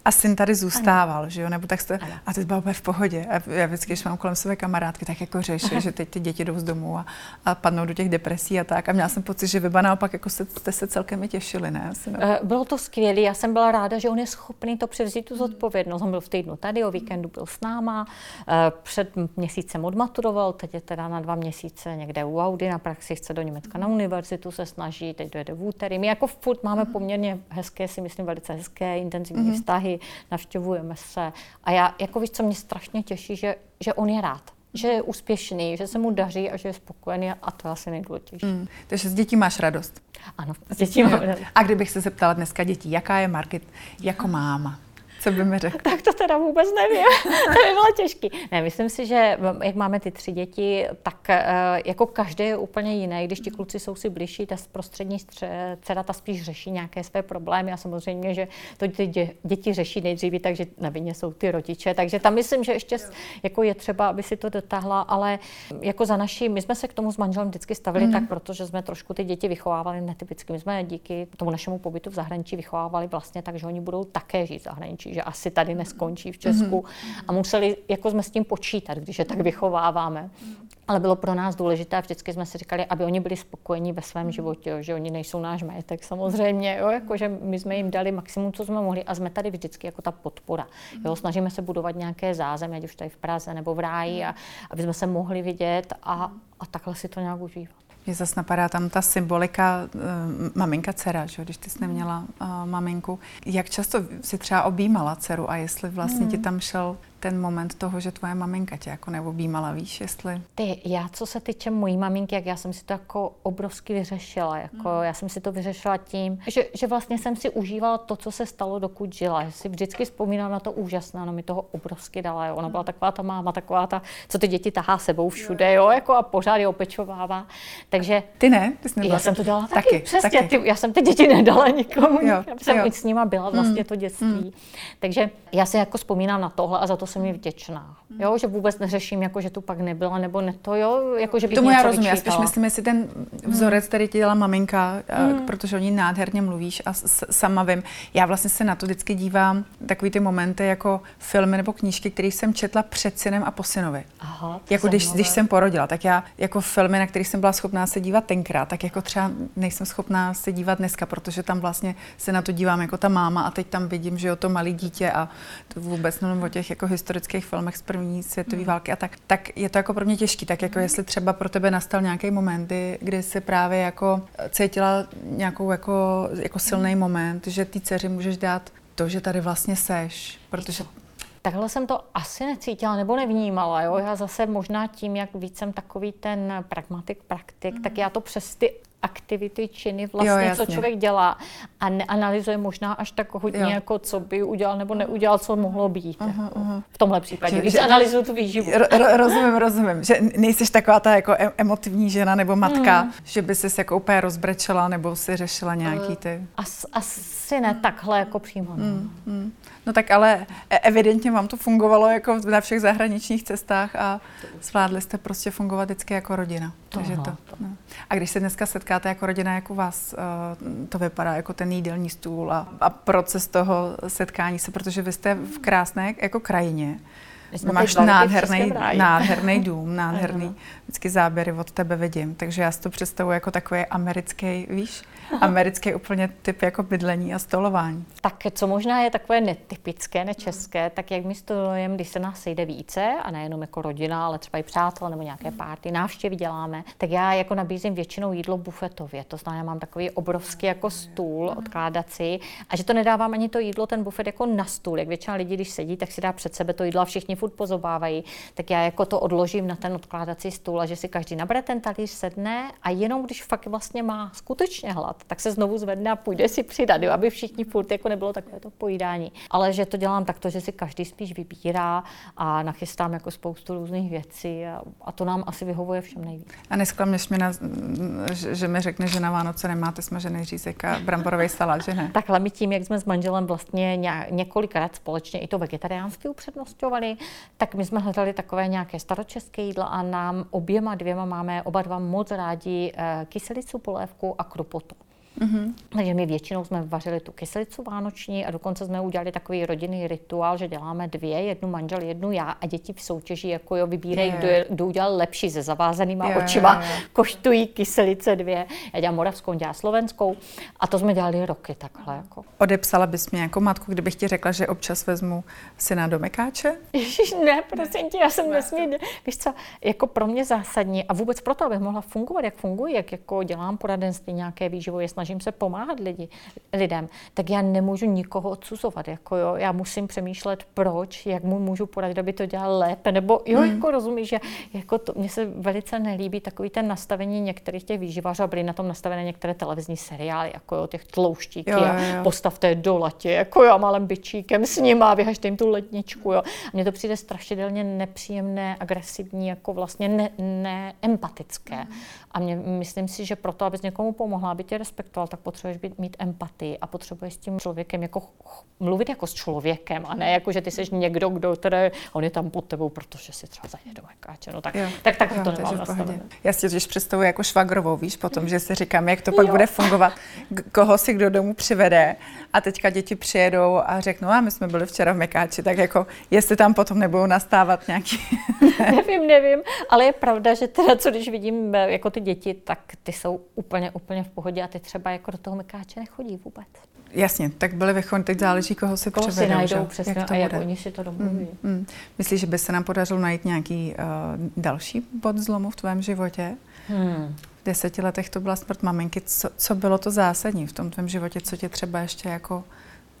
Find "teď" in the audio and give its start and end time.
5.91-6.09, 20.53-20.73, 25.13-25.33, 163.51-163.67, 388.23-388.39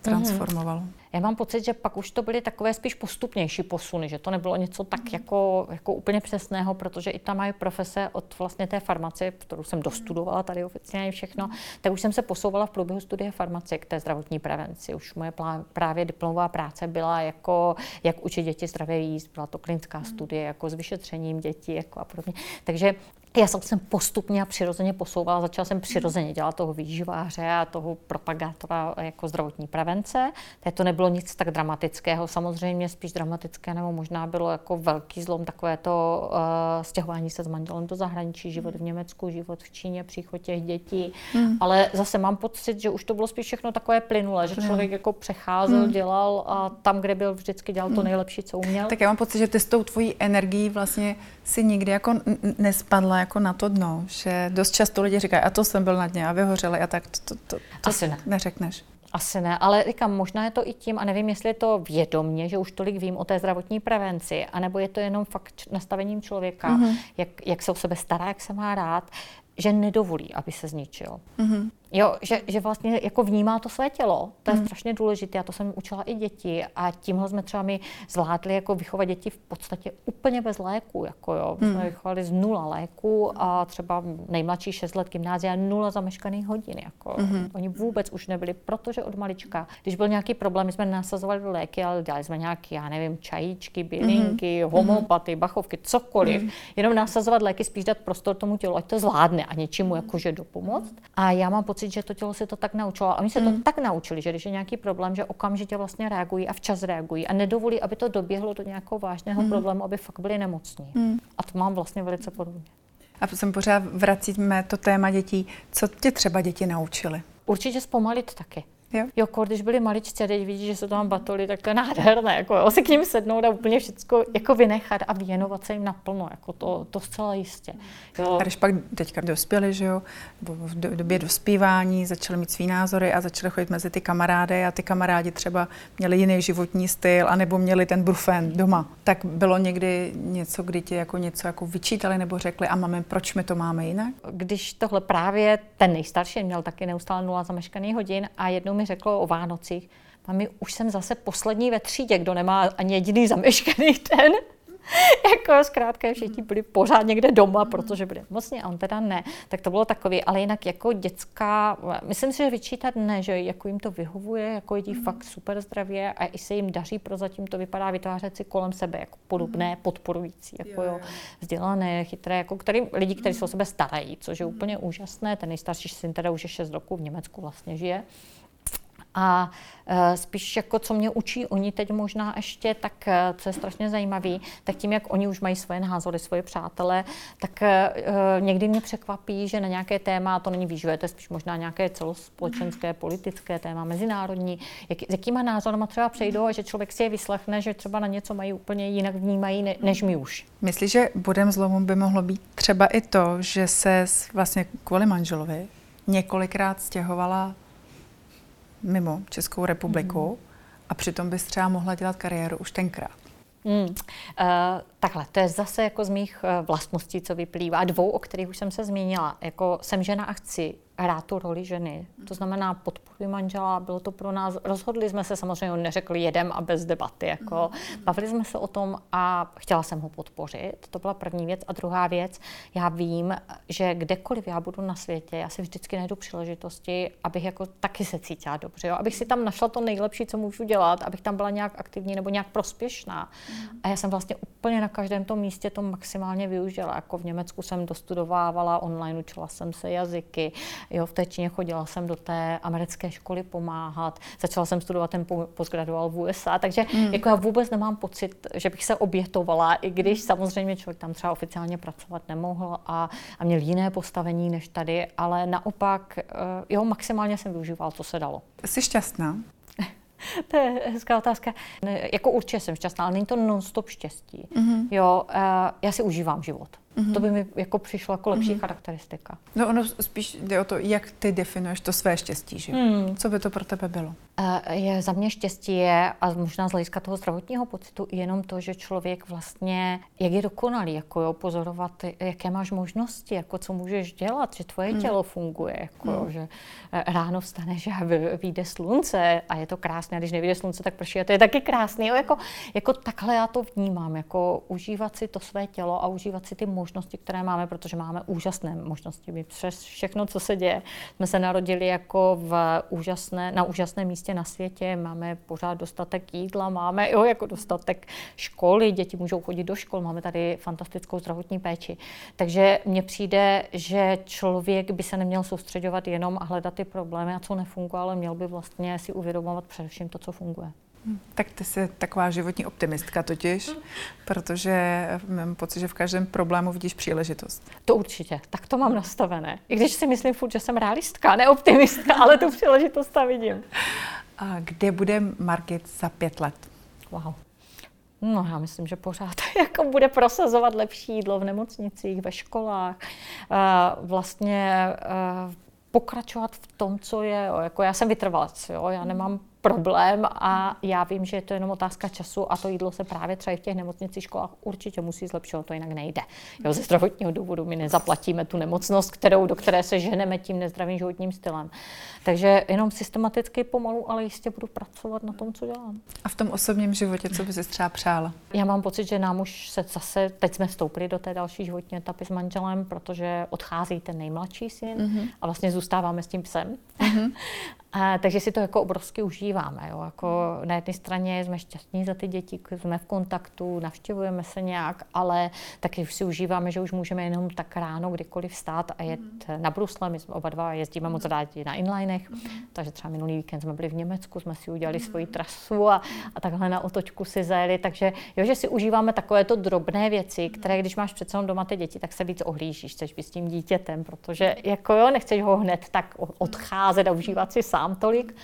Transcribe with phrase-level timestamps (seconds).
[0.01, 0.79] transformovalo?
[0.79, 0.98] Mm-hmm.
[1.13, 4.55] Já mám pocit, že pak už to byly takové spíš postupnější posuny, že to nebylo
[4.55, 5.13] něco tak mm-hmm.
[5.13, 9.81] jako, jako úplně přesného, protože i tam mají profese od vlastně té farmacie, kterou jsem
[9.81, 11.79] dostudovala tady oficiálně všechno, mm-hmm.
[11.81, 14.93] tak už jsem se posouvala v průběhu studie farmacie k té zdravotní prevenci.
[14.93, 19.57] Už moje plá, právě diplomová práce byla jako, jak učit děti zdravě jíst, byla to
[19.57, 22.33] klinická studie jako s vyšetřením dětí jako a podobně.
[22.63, 22.95] Takže
[23.37, 27.95] já jsem se postupně a přirozeně posouvala, začala jsem přirozeně dělat toho výživáře a toho
[27.95, 30.31] propagátora jako zdravotní prevence.
[30.59, 35.45] Teď to nebylo nic tak dramatického, samozřejmě spíš dramatické, nebo možná bylo jako velký zlom
[35.45, 36.37] takové to uh,
[36.81, 41.13] stěhování se s manželem do zahraničí, život v Německu, život v Číně, příchod těch dětí.
[41.33, 41.57] Hmm.
[41.59, 45.13] Ale zase mám pocit, že už to bylo spíš všechno takové plynulé, že člověk jako
[45.13, 45.91] přecházel, hmm.
[45.91, 48.03] dělal a tam, kde byl, vždycky dělal to hmm.
[48.03, 48.87] nejlepší, co uměl.
[48.87, 52.13] Tak já mám pocit, že ty s tou tvojí energií vlastně si nikdy jako
[52.57, 56.07] nespadla jako na to dno, že dost často lidi říkají, a to jsem byl na
[56.07, 58.17] dně a vyhořeli a tak to, to, to, to Asi ne.
[58.25, 58.83] neřekneš.
[59.13, 62.49] Asi ne, ale říkám, možná je to i tím, a nevím, jestli je to vědomně,
[62.49, 66.77] že už tolik vím o té zdravotní prevenci, anebo je to jenom fakt nastavením člověka,
[66.77, 66.97] mm-hmm.
[67.17, 69.11] jak, jak se o sebe stará, jak se má rád,
[69.57, 71.19] že nedovolí, aby se zničil.
[71.39, 71.69] Mm-hmm.
[71.91, 74.65] Jo, že, že vlastně jako vnímá to své tělo, to je mm.
[74.65, 78.75] strašně důležité a to jsem učila i děti a tímhle jsme třeba my zvládli jako
[78.75, 83.31] vychovat děti v podstatě úplně bez léku, jako jo, my jsme vychovali z nula léku
[83.35, 87.49] a třeba nejmladší 6 let gymnázia nula zameškaných hodin, jako mm.
[87.53, 91.83] oni vůbec už nebyli, protože od malička, když byl nějaký problém, my jsme nasazovali léky,
[91.83, 94.71] ale dělali jsme nějaké, já nevím, čajíčky, bylinky, mm.
[94.71, 96.49] homopaty, bachovky, cokoliv, mm.
[96.75, 100.95] jenom nasazovat léky, spíš dát prostor tomu tělu, ať to zvládne a něčemu jakože dopomoct.
[101.15, 103.09] A já mám pocit, že to tělo se to tak naučilo.
[103.09, 103.57] A oni se mm.
[103.57, 107.27] to tak naučili, že když je nějaký problém, že okamžitě vlastně reagují a včas reagují
[107.27, 109.49] a nedovolí, aby to doběhlo do nějakého vážného mm.
[109.49, 110.91] problému, aby fakt byli nemocní.
[110.93, 111.19] Mm.
[111.37, 112.61] A to mám vlastně velice podobně.
[113.21, 115.47] A jsem pořád vracíme to téma dětí.
[115.71, 117.21] Co tě třeba děti naučili?
[117.45, 118.63] Určitě zpomalit taky.
[118.93, 119.05] Jo.
[119.15, 122.35] jo, když byli maličci a teď vidí, že se tam batoli, tak to je nádherné,
[122.35, 125.83] jako jo, si k ním sednout a úplně všechno jako vynechat a věnovat se jim
[125.83, 127.73] naplno, jako to, to zcela jistě.
[128.19, 128.37] Jo.
[128.39, 130.01] A když pak teďka dospěli, že jo,
[130.41, 134.83] v době dospívání začali mít svý názory a začali chodit mezi ty kamarády a ty
[134.83, 135.67] kamarádi třeba
[135.99, 138.89] měli jiný životní styl anebo měli ten brufen doma.
[139.03, 143.33] Tak bylo někdy něco, kdy ti jako něco jako vyčítali nebo řekli a máme, proč
[143.33, 144.13] my to máme jinak?
[144.31, 149.19] Když tohle právě ten nejstarší měl taky neustále nula zameškaných hodin a jednou mi řeklo
[149.19, 149.89] o Vánocích,
[150.27, 154.31] mami, už jsem zase poslední ve třídě, kdo nemá ani jediný zameškaný den.
[155.31, 159.23] jako zkrátka všichni byli pořád někde doma, protože byli mocně, a on teda ne.
[159.49, 163.67] Tak to bylo takový, ale jinak jako dětská, myslím si, že vyčítat ne, že jako
[163.67, 165.03] jim to vyhovuje, jako jedí mm.
[165.03, 168.99] fakt super zdravě a i se jim daří, prozatím to vypadá vytvářet si kolem sebe
[168.99, 169.81] jako podobné, mm.
[169.81, 170.99] podporující, jako jo, jo,
[171.41, 175.35] vzdělané, chytré, jako který, lidi, kteří se o sebe starají, což je úplně úžasné.
[175.35, 178.03] Ten nejstarší syn teda už je 6 roků v Německu vlastně žije.
[179.15, 179.51] A
[179.87, 183.89] e, spíš jako co mě učí oni teď možná ještě, tak e, co je strašně
[183.89, 187.03] zajímavé, tak tím, jak oni už mají svoje názory, svoje přátele,
[187.41, 187.93] tak e,
[188.39, 191.89] někdy mě překvapí, že na nějaké téma, to není výživové, to je spíš možná nějaké
[191.89, 197.09] celospolečenské, politické téma, mezinárodní, jak, s jakýma názorama třeba přejdou a že člověk si je
[197.09, 200.45] vyslechne, že třeba na něco mají úplně jinak vnímají, ne, než my už.
[200.61, 205.67] Myslíš, že bodem zlomu by mohlo být třeba i to, že se vlastně kvůli manželovi
[206.07, 207.55] několikrát stěhovala
[208.83, 210.47] mimo Českou republiku mm.
[210.89, 213.11] a přitom bys třeba mohla dělat kariéru už tenkrát?
[213.63, 213.81] Mm.
[213.81, 213.89] Uh,
[214.99, 217.83] Takhle, to je zase jako z mých eh, vlastností, co vyplývá.
[217.83, 219.37] Dvou, o kterých už jsem se zmínila.
[219.41, 222.07] Jako jsem žena a chci hrát tu roli ženy.
[222.27, 226.51] To znamená podporuji manžela, bylo to pro nás, rozhodli jsme se samozřejmě, on neřekl jedem
[226.51, 228.03] a bez debaty, jako mm-hmm.
[228.03, 230.87] bavili jsme se o tom a chtěla jsem ho podpořit.
[230.89, 231.61] To byla první věc.
[231.67, 232.39] A druhá věc,
[232.75, 233.35] já vím,
[233.69, 238.19] že kdekoliv já budu na světě, já si vždycky najdu příležitosti, abych jako taky se
[238.19, 238.95] cítila dobře, jo?
[238.99, 242.29] abych si tam našla to nejlepší, co můžu dělat, abych tam byla nějak aktivní nebo
[242.29, 243.29] nějak prospěšná.
[243.29, 243.79] Mm-hmm.
[243.83, 246.95] A já jsem vlastně úplně na každém tom místě to maximálně využila.
[246.95, 250.51] Jako v Německu jsem dostudovávala online, učila jsem se jazyky,
[250.89, 255.25] Jo, v té Číně chodila jsem do té americké školy pomáhat, začala jsem studovat ten
[255.53, 257.13] postgraduál v USA, takže mm.
[257.13, 261.31] jako já vůbec nemám pocit, že bych se obětovala, i když samozřejmě člověk tam třeba
[261.31, 266.23] oficiálně pracovat nemohl a, a měl jiné postavení než tady, ale naopak, eh,
[266.69, 268.41] jo, maximálně jsem využíval, co se dalo.
[268.65, 269.35] Jsi šťastná?
[270.47, 271.53] to je hezká otázka.
[271.85, 274.47] Ne, jako určitě jsem šťastná, ale není to non-stop štěstí.
[274.55, 274.87] Mm-hmm.
[274.91, 275.41] Jo, uh,
[275.81, 276.69] já si užívám život.
[276.97, 277.13] Mm-hmm.
[277.13, 278.59] To by mi jako přišlo jako lepší mm-hmm.
[278.59, 279.37] charakteristika.
[279.55, 282.73] No ono spíš jde o to, jak ty definuješ to své štěstí, že?
[282.73, 283.15] Mm.
[283.15, 284.15] Co by to pro tebe bylo?
[284.39, 288.59] Uh, je, za mě štěstí je, a možná z hlediska toho zdravotního pocitu, jenom to,
[288.59, 294.13] že člověk vlastně, jak je dokonalý, jako jo, pozorovat, jaké máš možnosti, jako co můžeš
[294.13, 295.01] dělat, že tvoje mm.
[295.01, 296.13] tělo funguje, jako mm.
[296.13, 296.47] jo, že
[296.91, 298.03] eh, ráno vstaneš a
[298.41, 301.39] vyjde slunce a je to krásné, a když nevyjde slunce, tak prší a to je
[301.39, 302.07] taky krásný.
[302.07, 302.37] Jo, jako,
[302.73, 306.65] jako takhle já to vnímám, jako užívat si to své tělo a užívat si ty
[306.79, 309.31] možnosti, které máme, protože máme úžasné možnosti.
[309.31, 310.81] My přes všechno, co se děje,
[311.15, 316.69] jsme se narodili jako v úžasné, na úžasném místě na světě, máme pořád dostatek jídla,
[316.69, 321.97] máme jo, jako dostatek školy, děti můžou chodit do škol, máme tady fantastickou zdravotní péči.
[322.35, 327.39] Takže mně přijde, že člověk by se neměl soustředovat jenom a hledat ty problémy a
[327.39, 330.71] co nefunguje, ale měl by vlastně si uvědomovat především to, co funguje.
[331.35, 333.71] Tak ty jsi taková životní optimistka totiž,
[334.25, 337.71] protože mám pocit, že v každém problému vidíš příležitost.
[337.85, 339.59] To určitě, tak to mám nastavené.
[339.69, 343.63] I když si myslím furt, že jsem realistka, ne optimistka, ale tu příležitost tam vidím.
[344.37, 346.55] A kde bude Margit za pět let?
[347.11, 347.33] Wow.
[348.21, 352.95] No, já myslím, že pořád jako bude prosazovat lepší jídlo v nemocnicích, ve školách.
[354.01, 354.87] Vlastně
[355.91, 357.49] pokračovat v tom, co je.
[357.61, 358.87] Jako já jsem vytrvalec, jo?
[358.87, 362.91] já nemám problém a já vím, že je to jenom otázka času a to jídlo
[362.91, 366.21] se právě třeba i v těch nemocnicích školách určitě musí zlepšovat, to jinak nejde.
[366.65, 370.97] Jo, ze zdravotního důvodu my nezaplatíme tu nemocnost, kterou, do které se ženeme tím nezdravým
[370.97, 371.69] životním stylem.
[372.23, 376.01] Takže jenom systematicky pomalu, ale jistě budu pracovat na tom, co dělám.
[376.23, 378.33] A v tom osobním životě, co by si třeba přála?
[378.53, 381.97] Já mám pocit, že nám už se zase, teď jsme vstoupili do té další životní
[381.97, 385.29] etapy s manželem, protože odchází ten nejmladší syn mm-hmm.
[385.41, 386.77] a vlastně zůstáváme s tím psem.
[386.99, 387.31] Mm-hmm.
[387.93, 389.87] A, takže si to jako obrovsky užíváme.
[389.89, 390.01] Jo.
[390.05, 395.03] Jako na jedné straně jsme šťastní za ty děti, jsme v kontaktu, navštěvujeme se nějak,
[395.13, 395.49] ale
[395.79, 399.61] taky si užíváme, že už můžeme jenom tak ráno kdykoliv vstát a jet mm.
[399.61, 400.09] na Brusle.
[400.09, 401.13] My jsme oba dva jezdíme mm.
[401.13, 402.39] moc rádi na inlinech, mm.
[402.73, 405.05] takže třeba minulý víkend jsme byli v Německu, jsme si udělali mm.
[405.05, 406.01] svoji trasu a,
[406.35, 407.77] a takhle na otočku si zajeli.
[407.77, 411.99] Takže jo, že si užíváme takovéto drobné věci, které když máš přece doma ty děti,
[411.99, 415.89] tak se víc ohlížíš, chceš být s tím dítětem, protože jako jo, nechceš ho hned
[415.91, 418.35] tak odcházet a užívat si sám sám tolik,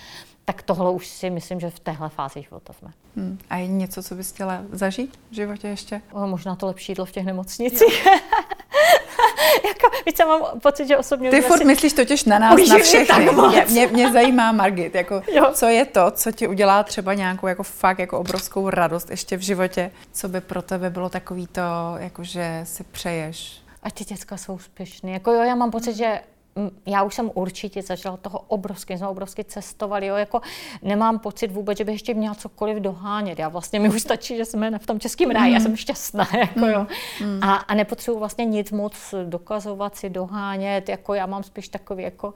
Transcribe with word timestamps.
tak 0.44 0.62
tohle 0.62 0.90
už 0.90 1.06
si 1.06 1.30
myslím, 1.30 1.60
že 1.60 1.70
v 1.70 1.80
téhle 1.80 2.08
fázi 2.08 2.42
života 2.42 2.72
jsme. 2.72 2.90
Hmm. 3.16 3.38
A 3.50 3.56
je 3.56 3.66
něco, 3.66 4.02
co 4.02 4.14
bys 4.14 4.32
chtěla 4.32 4.62
zažít 4.72 5.18
v 5.30 5.34
životě 5.34 5.68
ještě? 5.68 6.00
O, 6.12 6.26
možná 6.26 6.56
to 6.56 6.66
lepší 6.66 6.92
jídlo 6.92 7.04
v 7.04 7.12
těch 7.12 7.24
nemocnicích. 7.24 8.06
jako, 9.66 9.86
víc, 10.06 10.18
mám 10.18 10.60
pocit, 10.60 10.88
že 10.88 10.96
osobně... 10.96 11.30
Ty 11.30 11.40
furt 11.40 11.58
si... 11.58 11.64
myslíš 11.64 11.92
totiž 11.92 12.24
na 12.24 12.38
nás, 12.38 12.68
na 12.68 12.78
všechny. 12.78 13.28
Mě, 13.48 13.66
mě, 13.70 13.86
mě 13.86 14.12
zajímá, 14.12 14.52
Margit, 14.52 14.94
jako, 14.94 15.22
co 15.52 15.66
je 15.66 15.84
to, 15.84 16.10
co 16.10 16.32
ti 16.32 16.48
udělá 16.48 16.82
třeba 16.82 17.14
nějakou 17.14 17.46
jako 17.46 17.62
fakt 17.62 17.98
jako 17.98 18.18
obrovskou 18.18 18.70
radost 18.70 19.10
ještě 19.10 19.36
v 19.36 19.40
životě, 19.40 19.90
co 20.12 20.28
by 20.28 20.40
pro 20.40 20.62
tebe 20.62 20.90
bylo 20.90 21.08
takový 21.08 21.46
to, 21.46 21.60
jako 21.98 22.24
že 22.24 22.60
si 22.64 22.84
přeješ? 22.84 23.60
Ať 23.82 23.92
ty 23.94 24.04
děcka 24.04 24.36
jsou 24.36 24.54
úspěšné. 24.54 25.10
Jako 25.10 25.32
jo, 25.32 25.42
já 25.42 25.54
mám 25.54 25.70
pocit, 25.70 25.96
že 25.96 26.20
já 26.86 27.02
už 27.02 27.14
jsem 27.14 27.30
určitě 27.34 27.82
zažila 27.82 28.16
toho 28.16 28.38
obrovsky, 28.38 28.98
jsme 28.98 29.08
obrovsky 29.08 29.44
cestovali, 29.44 30.06
jo, 30.06 30.16
jako 30.16 30.40
nemám 30.82 31.18
pocit 31.18 31.52
vůbec, 31.52 31.78
že 31.78 31.84
bych 31.84 31.94
ještě 31.94 32.14
měla 32.14 32.34
cokoliv 32.34 32.78
dohánět. 32.78 33.38
Já 33.38 33.48
vlastně 33.48 33.80
mi 33.80 33.88
už 33.88 34.02
stačí, 34.02 34.36
že 34.36 34.44
jsme 34.44 34.78
v 34.78 34.86
tom 34.86 35.00
českém 35.00 35.30
ráji, 35.30 35.50
mm. 35.50 35.54
já 35.54 35.60
jsem 35.60 35.76
šťastná, 35.76 36.28
jako 36.38 36.66
jo. 36.66 36.86
Mm. 37.20 37.40
A, 37.42 37.54
a 37.54 37.74
nepotřebuji 37.74 38.18
vlastně 38.18 38.44
nic 38.44 38.72
moc 38.72 39.14
dokazovat 39.24 39.96
si, 39.96 40.10
dohánět, 40.10 40.88
jako 40.88 41.14
já 41.14 41.26
mám 41.26 41.42
spíš 41.42 41.68
takový 41.68 42.02
jako, 42.02 42.28
uh, 42.28 42.34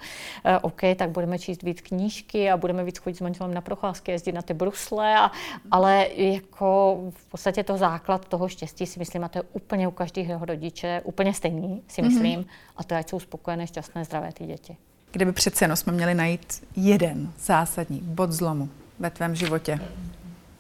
OK, 0.63 0.81
tak 0.97 1.11
budeme 1.11 1.39
číst 1.39 1.63
víc 1.63 1.81
knížky 1.81 2.51
a 2.51 2.57
budeme 2.57 2.85
víc 2.85 2.99
chodit 2.99 3.17
s 3.17 3.21
manželem 3.21 3.55
na 3.55 3.61
procházky, 3.61 4.13
jezdit 4.13 4.33
na 4.33 4.43
ty 4.43 4.55
brusle, 4.55 5.17
a, 5.19 5.31
ale 5.71 6.07
jako 6.17 7.01
v 7.11 7.27
podstatě 7.27 7.65
to 7.65 7.77
základ 7.77 8.29
toho 8.29 8.49
štěstí 8.49 8.87
si 8.87 8.99
myslím, 8.99 9.25
a 9.25 9.29
to 9.29 9.39
je 9.39 9.43
úplně 9.53 9.89
u 9.89 9.91
každého 9.91 10.45
rodiče, 10.45 11.01
úplně 11.05 11.35
stejný 11.35 11.83
si 11.89 12.03
mhm. 12.03 12.11
myslím, 12.11 12.39
mm. 12.39 12.47
a 12.77 12.85
to 12.85 12.95
ať 12.95 13.09
jsou 13.09 13.21
spokojené, 13.21 13.67
šťastné, 13.67 14.05
zdravé 14.11 14.33
ty 14.33 14.47
děti. 14.47 14.77
Kdyby 15.11 15.33
přece 15.33 15.65
jenom 15.65 15.77
jsme 15.77 15.93
měli 15.93 16.15
najít 16.15 16.69
jeden 16.77 17.33
zásadní 17.39 18.01
bod 18.03 18.33
zlomu 18.33 18.69
ve 18.99 19.11
tvém 19.11 19.35
životě, 19.35 19.81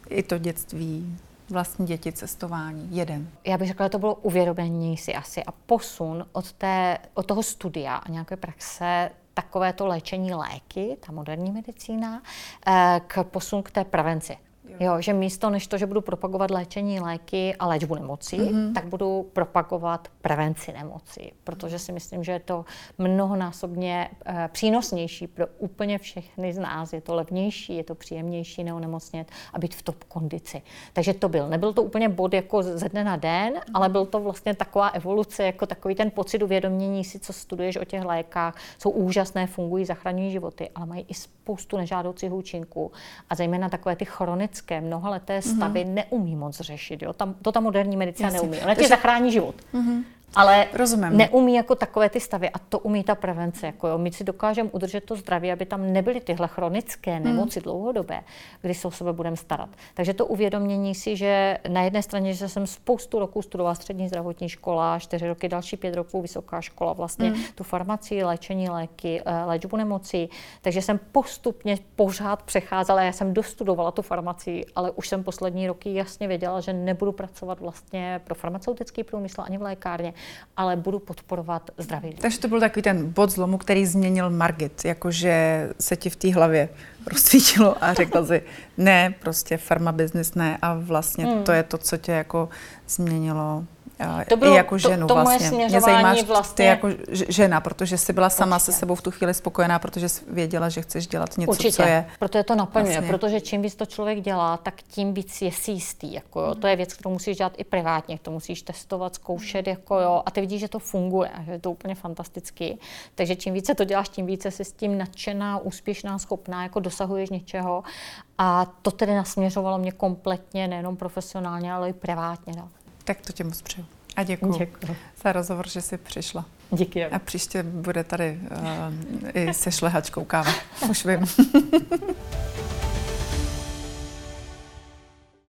i 0.09 0.23
to 0.23 0.39
dětství, 0.39 1.19
vlastní 1.51 1.87
děti, 1.87 2.13
cestování, 2.13 2.89
jeden. 2.91 3.31
Já 3.45 3.59
bych 3.59 3.69
řekla, 3.69 3.87
že 3.87 3.91
to 3.91 3.99
bylo 3.99 4.15
uvědomění 4.15 4.97
si 4.97 5.15
asi 5.15 5.45
a 5.45 5.53
posun 5.53 6.27
od, 6.33 6.53
té, 6.53 6.99
od 7.15 7.27
toho 7.27 7.43
studia 7.43 7.95
a 7.95 8.11
nějaké 8.11 8.37
praxe 8.37 9.11
takové 9.35 9.73
to 9.73 9.87
léčení 9.87 10.35
léky, 10.35 10.97
ta 11.07 11.13
moderní 11.13 11.53
medicína, 11.53 12.23
eh, 12.67 13.01
k 13.07 13.25
posun 13.25 13.63
k 13.63 13.71
té 13.71 13.85
prevenci. 13.85 14.37
Jo. 14.81 15.01
Že 15.01 15.13
místo 15.13 15.51
než 15.51 15.67
to, 15.67 15.79
že 15.79 15.87
budu 15.87 16.01
propagovat 16.01 16.51
léčení 16.51 17.01
léky 17.01 17.55
a 17.59 17.67
léčbu 17.67 17.95
nemocí, 17.95 18.41
mm-hmm. 18.41 18.73
tak 18.75 18.87
budu 18.87 19.31
propagovat 19.33 20.09
prevenci 20.23 20.73
nemocí, 20.73 21.33
protože 21.45 21.79
si 21.79 21.93
myslím, 21.93 22.25
že 22.25 22.33
je 22.33 22.41
to 22.41 22.65
mnohonásobně 22.99 24.11
e, 24.27 24.49
přínosnější 24.53 25.27
pro 25.27 25.47
úplně 25.59 25.99
všechny 25.99 26.53
z 26.53 26.59
nás. 26.59 26.93
Je 26.93 27.01
to 27.01 27.15
levnější, 27.15 27.77
je 27.77 27.85
to 27.85 27.95
příjemnější 27.95 28.65
neonemocnět 28.65 29.31
a 29.53 29.59
být 29.59 29.75
v 29.75 29.83
top 29.83 30.05
kondici. 30.05 30.63
Takže 30.93 31.15
to 31.15 31.29
byl. 31.29 31.49
Nebyl 31.49 31.73
to 31.73 31.83
úplně 31.83 32.09
bod 32.09 32.35
jako 32.35 32.63
ze 32.63 32.89
dne 32.89 33.05
na 33.05 33.17
den, 33.17 33.53
mm-hmm. 33.53 33.71
ale 33.75 33.89
byl 33.89 34.07
to 34.07 34.21
vlastně 34.21 34.55
taková 34.55 34.89
evoluce, 34.89 35.45
jako 35.45 35.67
takový 35.67 35.95
ten 35.95 36.11
pocit 36.11 36.43
uvědomění 36.43 37.05
si, 37.05 37.19
co 37.19 37.33
studuješ 37.33 37.77
o 37.77 37.85
těch 37.85 38.05
lékách, 38.05 38.57
jsou 38.79 38.91
úžasné, 38.91 39.47
fungují, 39.47 39.85
zachraňují 39.85 40.31
životy, 40.31 40.71
ale 40.75 40.87
mají 40.87 41.07
i 41.09 41.15
spoustu 41.15 41.77
nežádoucích 41.77 42.33
účinků 42.33 42.93
a 43.31 43.35
zejména 43.35 43.69
takové 43.69 43.97
ty 43.97 44.05
chronické, 44.05 44.70
mnohaleté 44.81 45.43
stavy 45.43 45.85
mm-hmm. 45.85 45.95
neumí 45.95 46.37
moc 46.37 46.61
řešit. 46.61 47.03
Jo? 47.03 47.13
Tam, 47.13 47.35
to 47.43 47.53
ta 47.53 47.61
moderní 47.61 47.97
medicína 47.97 48.29
Jasně. 48.29 48.41
neumí. 48.41 48.63
Ona 48.63 48.75
ti 48.75 48.89
zachrání 48.89 49.33
život. 49.33 49.55
Mm-hmm 49.75 50.03
ale 50.35 50.67
Rozumím. 50.73 51.17
neumí 51.17 51.55
jako 51.55 51.75
takové 51.75 52.09
ty 52.09 52.21
stavy 52.21 52.51
a 52.51 52.59
to 52.59 52.79
umí 52.79 53.05
ta 53.05 53.15
prevence. 53.15 53.67
Jako 53.67 53.89
jo. 53.89 53.99
My 53.99 54.13
si 54.13 54.25
dokážeme 54.25 54.71
udržet 54.73 55.05
to 55.05 55.17
zdraví, 55.17 55.53
aby 55.53 55.67
tam 55.67 55.93
nebyly 55.93 56.21
tyhle 56.21 56.49
chronické 56.49 57.15
hmm. 57.15 57.25
nemoci 57.25 57.61
hmm. 57.61 57.65
dlouhodobé, 57.65 58.21
kdy 58.63 58.75
se 58.75 58.89
o 58.89 58.91
sebe 58.91 59.13
budeme 59.13 59.37
starat. 59.37 59.69
Takže 59.95 60.15
to 60.15 60.27
uvědomění 60.27 60.95
si, 60.95 61.17
že 61.17 61.59
na 61.69 61.83
jedné 61.83 62.03
straně, 62.03 62.35
že 62.35 62.49
jsem 62.49 62.67
spoustu 62.67 63.19
roků 63.19 63.43
studovala 63.43 63.75
střední 63.75 64.09
zdravotní 64.09 64.49
škola, 64.49 64.99
čtyři 64.99 65.29
roky, 65.29 65.49
další 65.49 65.77
pět 65.77 65.95
roků 65.95 66.23
vysoká 66.23 66.61
škola, 66.61 66.93
vlastně 66.93 67.31
hmm. 67.31 67.43
tu 67.55 67.65
farmacii, 67.65 68.25
léčení 68.25 68.71
léky, 68.71 69.23
eh, 69.27 69.45
léčbu 69.45 69.77
nemocí, 69.77 70.31
takže 70.63 70.83
jsem 70.83 71.01
postupně 71.13 71.79
pořád 71.97 72.43
přecházela, 72.43 73.03
já 73.03 73.13
jsem 73.13 73.35
dostudovala 73.35 73.91
tu 73.91 74.03
farmacii, 74.03 74.67
ale 74.77 74.91
už 74.91 75.09
jsem 75.09 75.25
poslední 75.25 75.67
roky 75.67 75.95
jasně 75.95 76.29
věděla, 76.29 76.61
že 76.61 76.73
nebudu 76.73 77.13
pracovat 77.13 77.61
vlastně 77.61 78.21
pro 78.25 78.35
farmaceutický 78.35 79.05
průmysl 79.05 79.41
ani 79.41 79.59
v 79.59 79.63
lékárně, 79.63 80.15
ale 80.57 80.77
budu 80.77 80.99
podporovat 80.99 81.71
zdraví. 81.79 82.15
Takže 82.21 82.39
to 82.39 82.49
byl 82.49 82.61
takový 82.61 82.83
ten 82.83 83.13
bod 83.13 83.31
zlomu, 83.31 83.59
který 83.59 83.87
změnil 83.87 84.31
Margit, 84.31 84.85
jakože 84.85 85.69
se 85.81 85.97
ti 85.97 86.11
v 86.11 86.17
té 86.17 86.33
hlavě 86.33 86.69
rozsvítilo 87.07 87.85
a 87.85 87.95
řekla 87.95 88.27
si, 88.27 88.43
ne, 88.79 89.15
prostě 89.21 89.57
farma 89.57 89.93
business 89.93 90.35
ne 90.35 90.59
a 90.63 90.75
vlastně 90.75 91.27
hmm. 91.27 91.45
to 91.45 91.53
je 91.53 91.63
to, 91.63 91.79
co 91.79 91.97
tě 91.97 92.13
jako 92.13 92.49
změnilo 92.89 93.65
to 94.29 94.37
bylo, 94.37 94.55
jako 94.55 94.79
ženu 94.79 95.07
to, 95.07 95.15
to 95.15 95.21
vlastně. 95.21 95.51
Moje 95.51 95.69
Mě 95.69 95.81
zajímáš 95.81 96.23
vlastně... 96.23 96.55
ty 96.55 96.65
jako 96.65 96.89
žena, 97.29 97.61
protože 97.61 97.99
jsi 97.99 98.13
byla 98.13 98.31
sama 98.31 98.57
Určitě. 98.57 98.73
se 98.73 98.79
sebou 98.79 98.95
v 98.95 99.03
tu 99.03 99.11
chvíli 99.11 99.35
spokojená, 99.35 99.79
protože 99.79 100.09
jsi 100.09 100.25
věděla, 100.29 100.69
že 100.69 100.83
chceš 100.83 101.07
dělat 101.07 101.39
něco, 101.39 101.51
Určitě. 101.51 101.73
co 101.73 101.83
je... 101.83 102.07
protože 102.19 102.43
to 102.43 102.55
naplňuje, 102.55 103.01
vlastně. 103.01 103.19
protože 103.19 103.41
čím 103.41 103.63
víc 103.63 103.75
to 103.75 103.87
člověk 103.87 104.21
dělá, 104.21 104.57
tak 104.57 104.83
tím 104.83 105.15
víc 105.15 105.43
je 105.43 105.53
si 105.53 105.71
jistý. 105.71 106.13
Jako 106.13 106.41
jo. 106.41 106.55
To 106.55 106.67
je 106.67 106.77
věc, 106.77 106.95
kterou 106.95 107.11
musíš 107.11 107.37
dělat 107.37 107.53
i 107.57 107.65
privátně, 107.65 108.19
to 108.23 108.31
musíš 108.31 108.63
testovat, 108.63 109.15
zkoušet, 109.15 109.67
jako 109.67 110.01
jo, 110.01 110.23
a 110.27 110.31
ty 110.31 110.41
vidíš, 110.41 110.61
že 110.61 110.69
to 110.69 110.79
funguje, 110.79 111.31
že 111.45 111.53
je 111.53 111.59
to 111.59 111.71
úplně 111.71 111.95
fantastický. 111.95 112.79
Takže 113.15 113.37
čím 113.37 113.55
více 113.55 113.75
to 113.75 113.85
děláš, 113.85 114.09
tím 114.09 114.27
více 114.27 114.51
jsi 114.51 114.65
s 114.65 114.73
tím 114.73 114.99
nadšená, 114.99 115.59
úspěšná, 115.59 116.19
schopná, 116.19 116.63
jako 116.63 116.81
dosahuješ 116.81 117.31
něčeho. 117.31 117.83
A 118.39 118.67
to 118.83 118.91
tedy 118.91 119.15
nasměřovalo 119.15 119.79
mě 119.79 119.93
kompletně, 119.93 120.69
nejenom 120.69 120.97
profesionálně, 120.97 121.73
ale 121.73 121.89
i 121.89 121.93
privátně. 121.93 122.53
No. 122.57 122.69
Tak 123.11 123.21
to 123.21 123.33
tě 123.33 123.45
moc 123.45 123.63
přeju. 123.63 123.87
A 124.17 124.23
děkuji 124.23 124.59
děkuji 124.59 124.97
za 125.23 125.33
rozhovor, 125.33 125.69
že 125.69 125.81
jsi 125.81 125.99
přišla. 125.99 126.45
Díky. 126.71 127.07
A 127.07 127.19
příště 127.19 127.63
bude 127.63 128.05
tady 128.05 128.41
uh, 128.51 129.31
i 129.35 129.55
se 129.55 129.73
šlehačkou 129.73 130.25
káva. 130.25 130.53
Už 130.91 131.05
vím. 131.05 131.27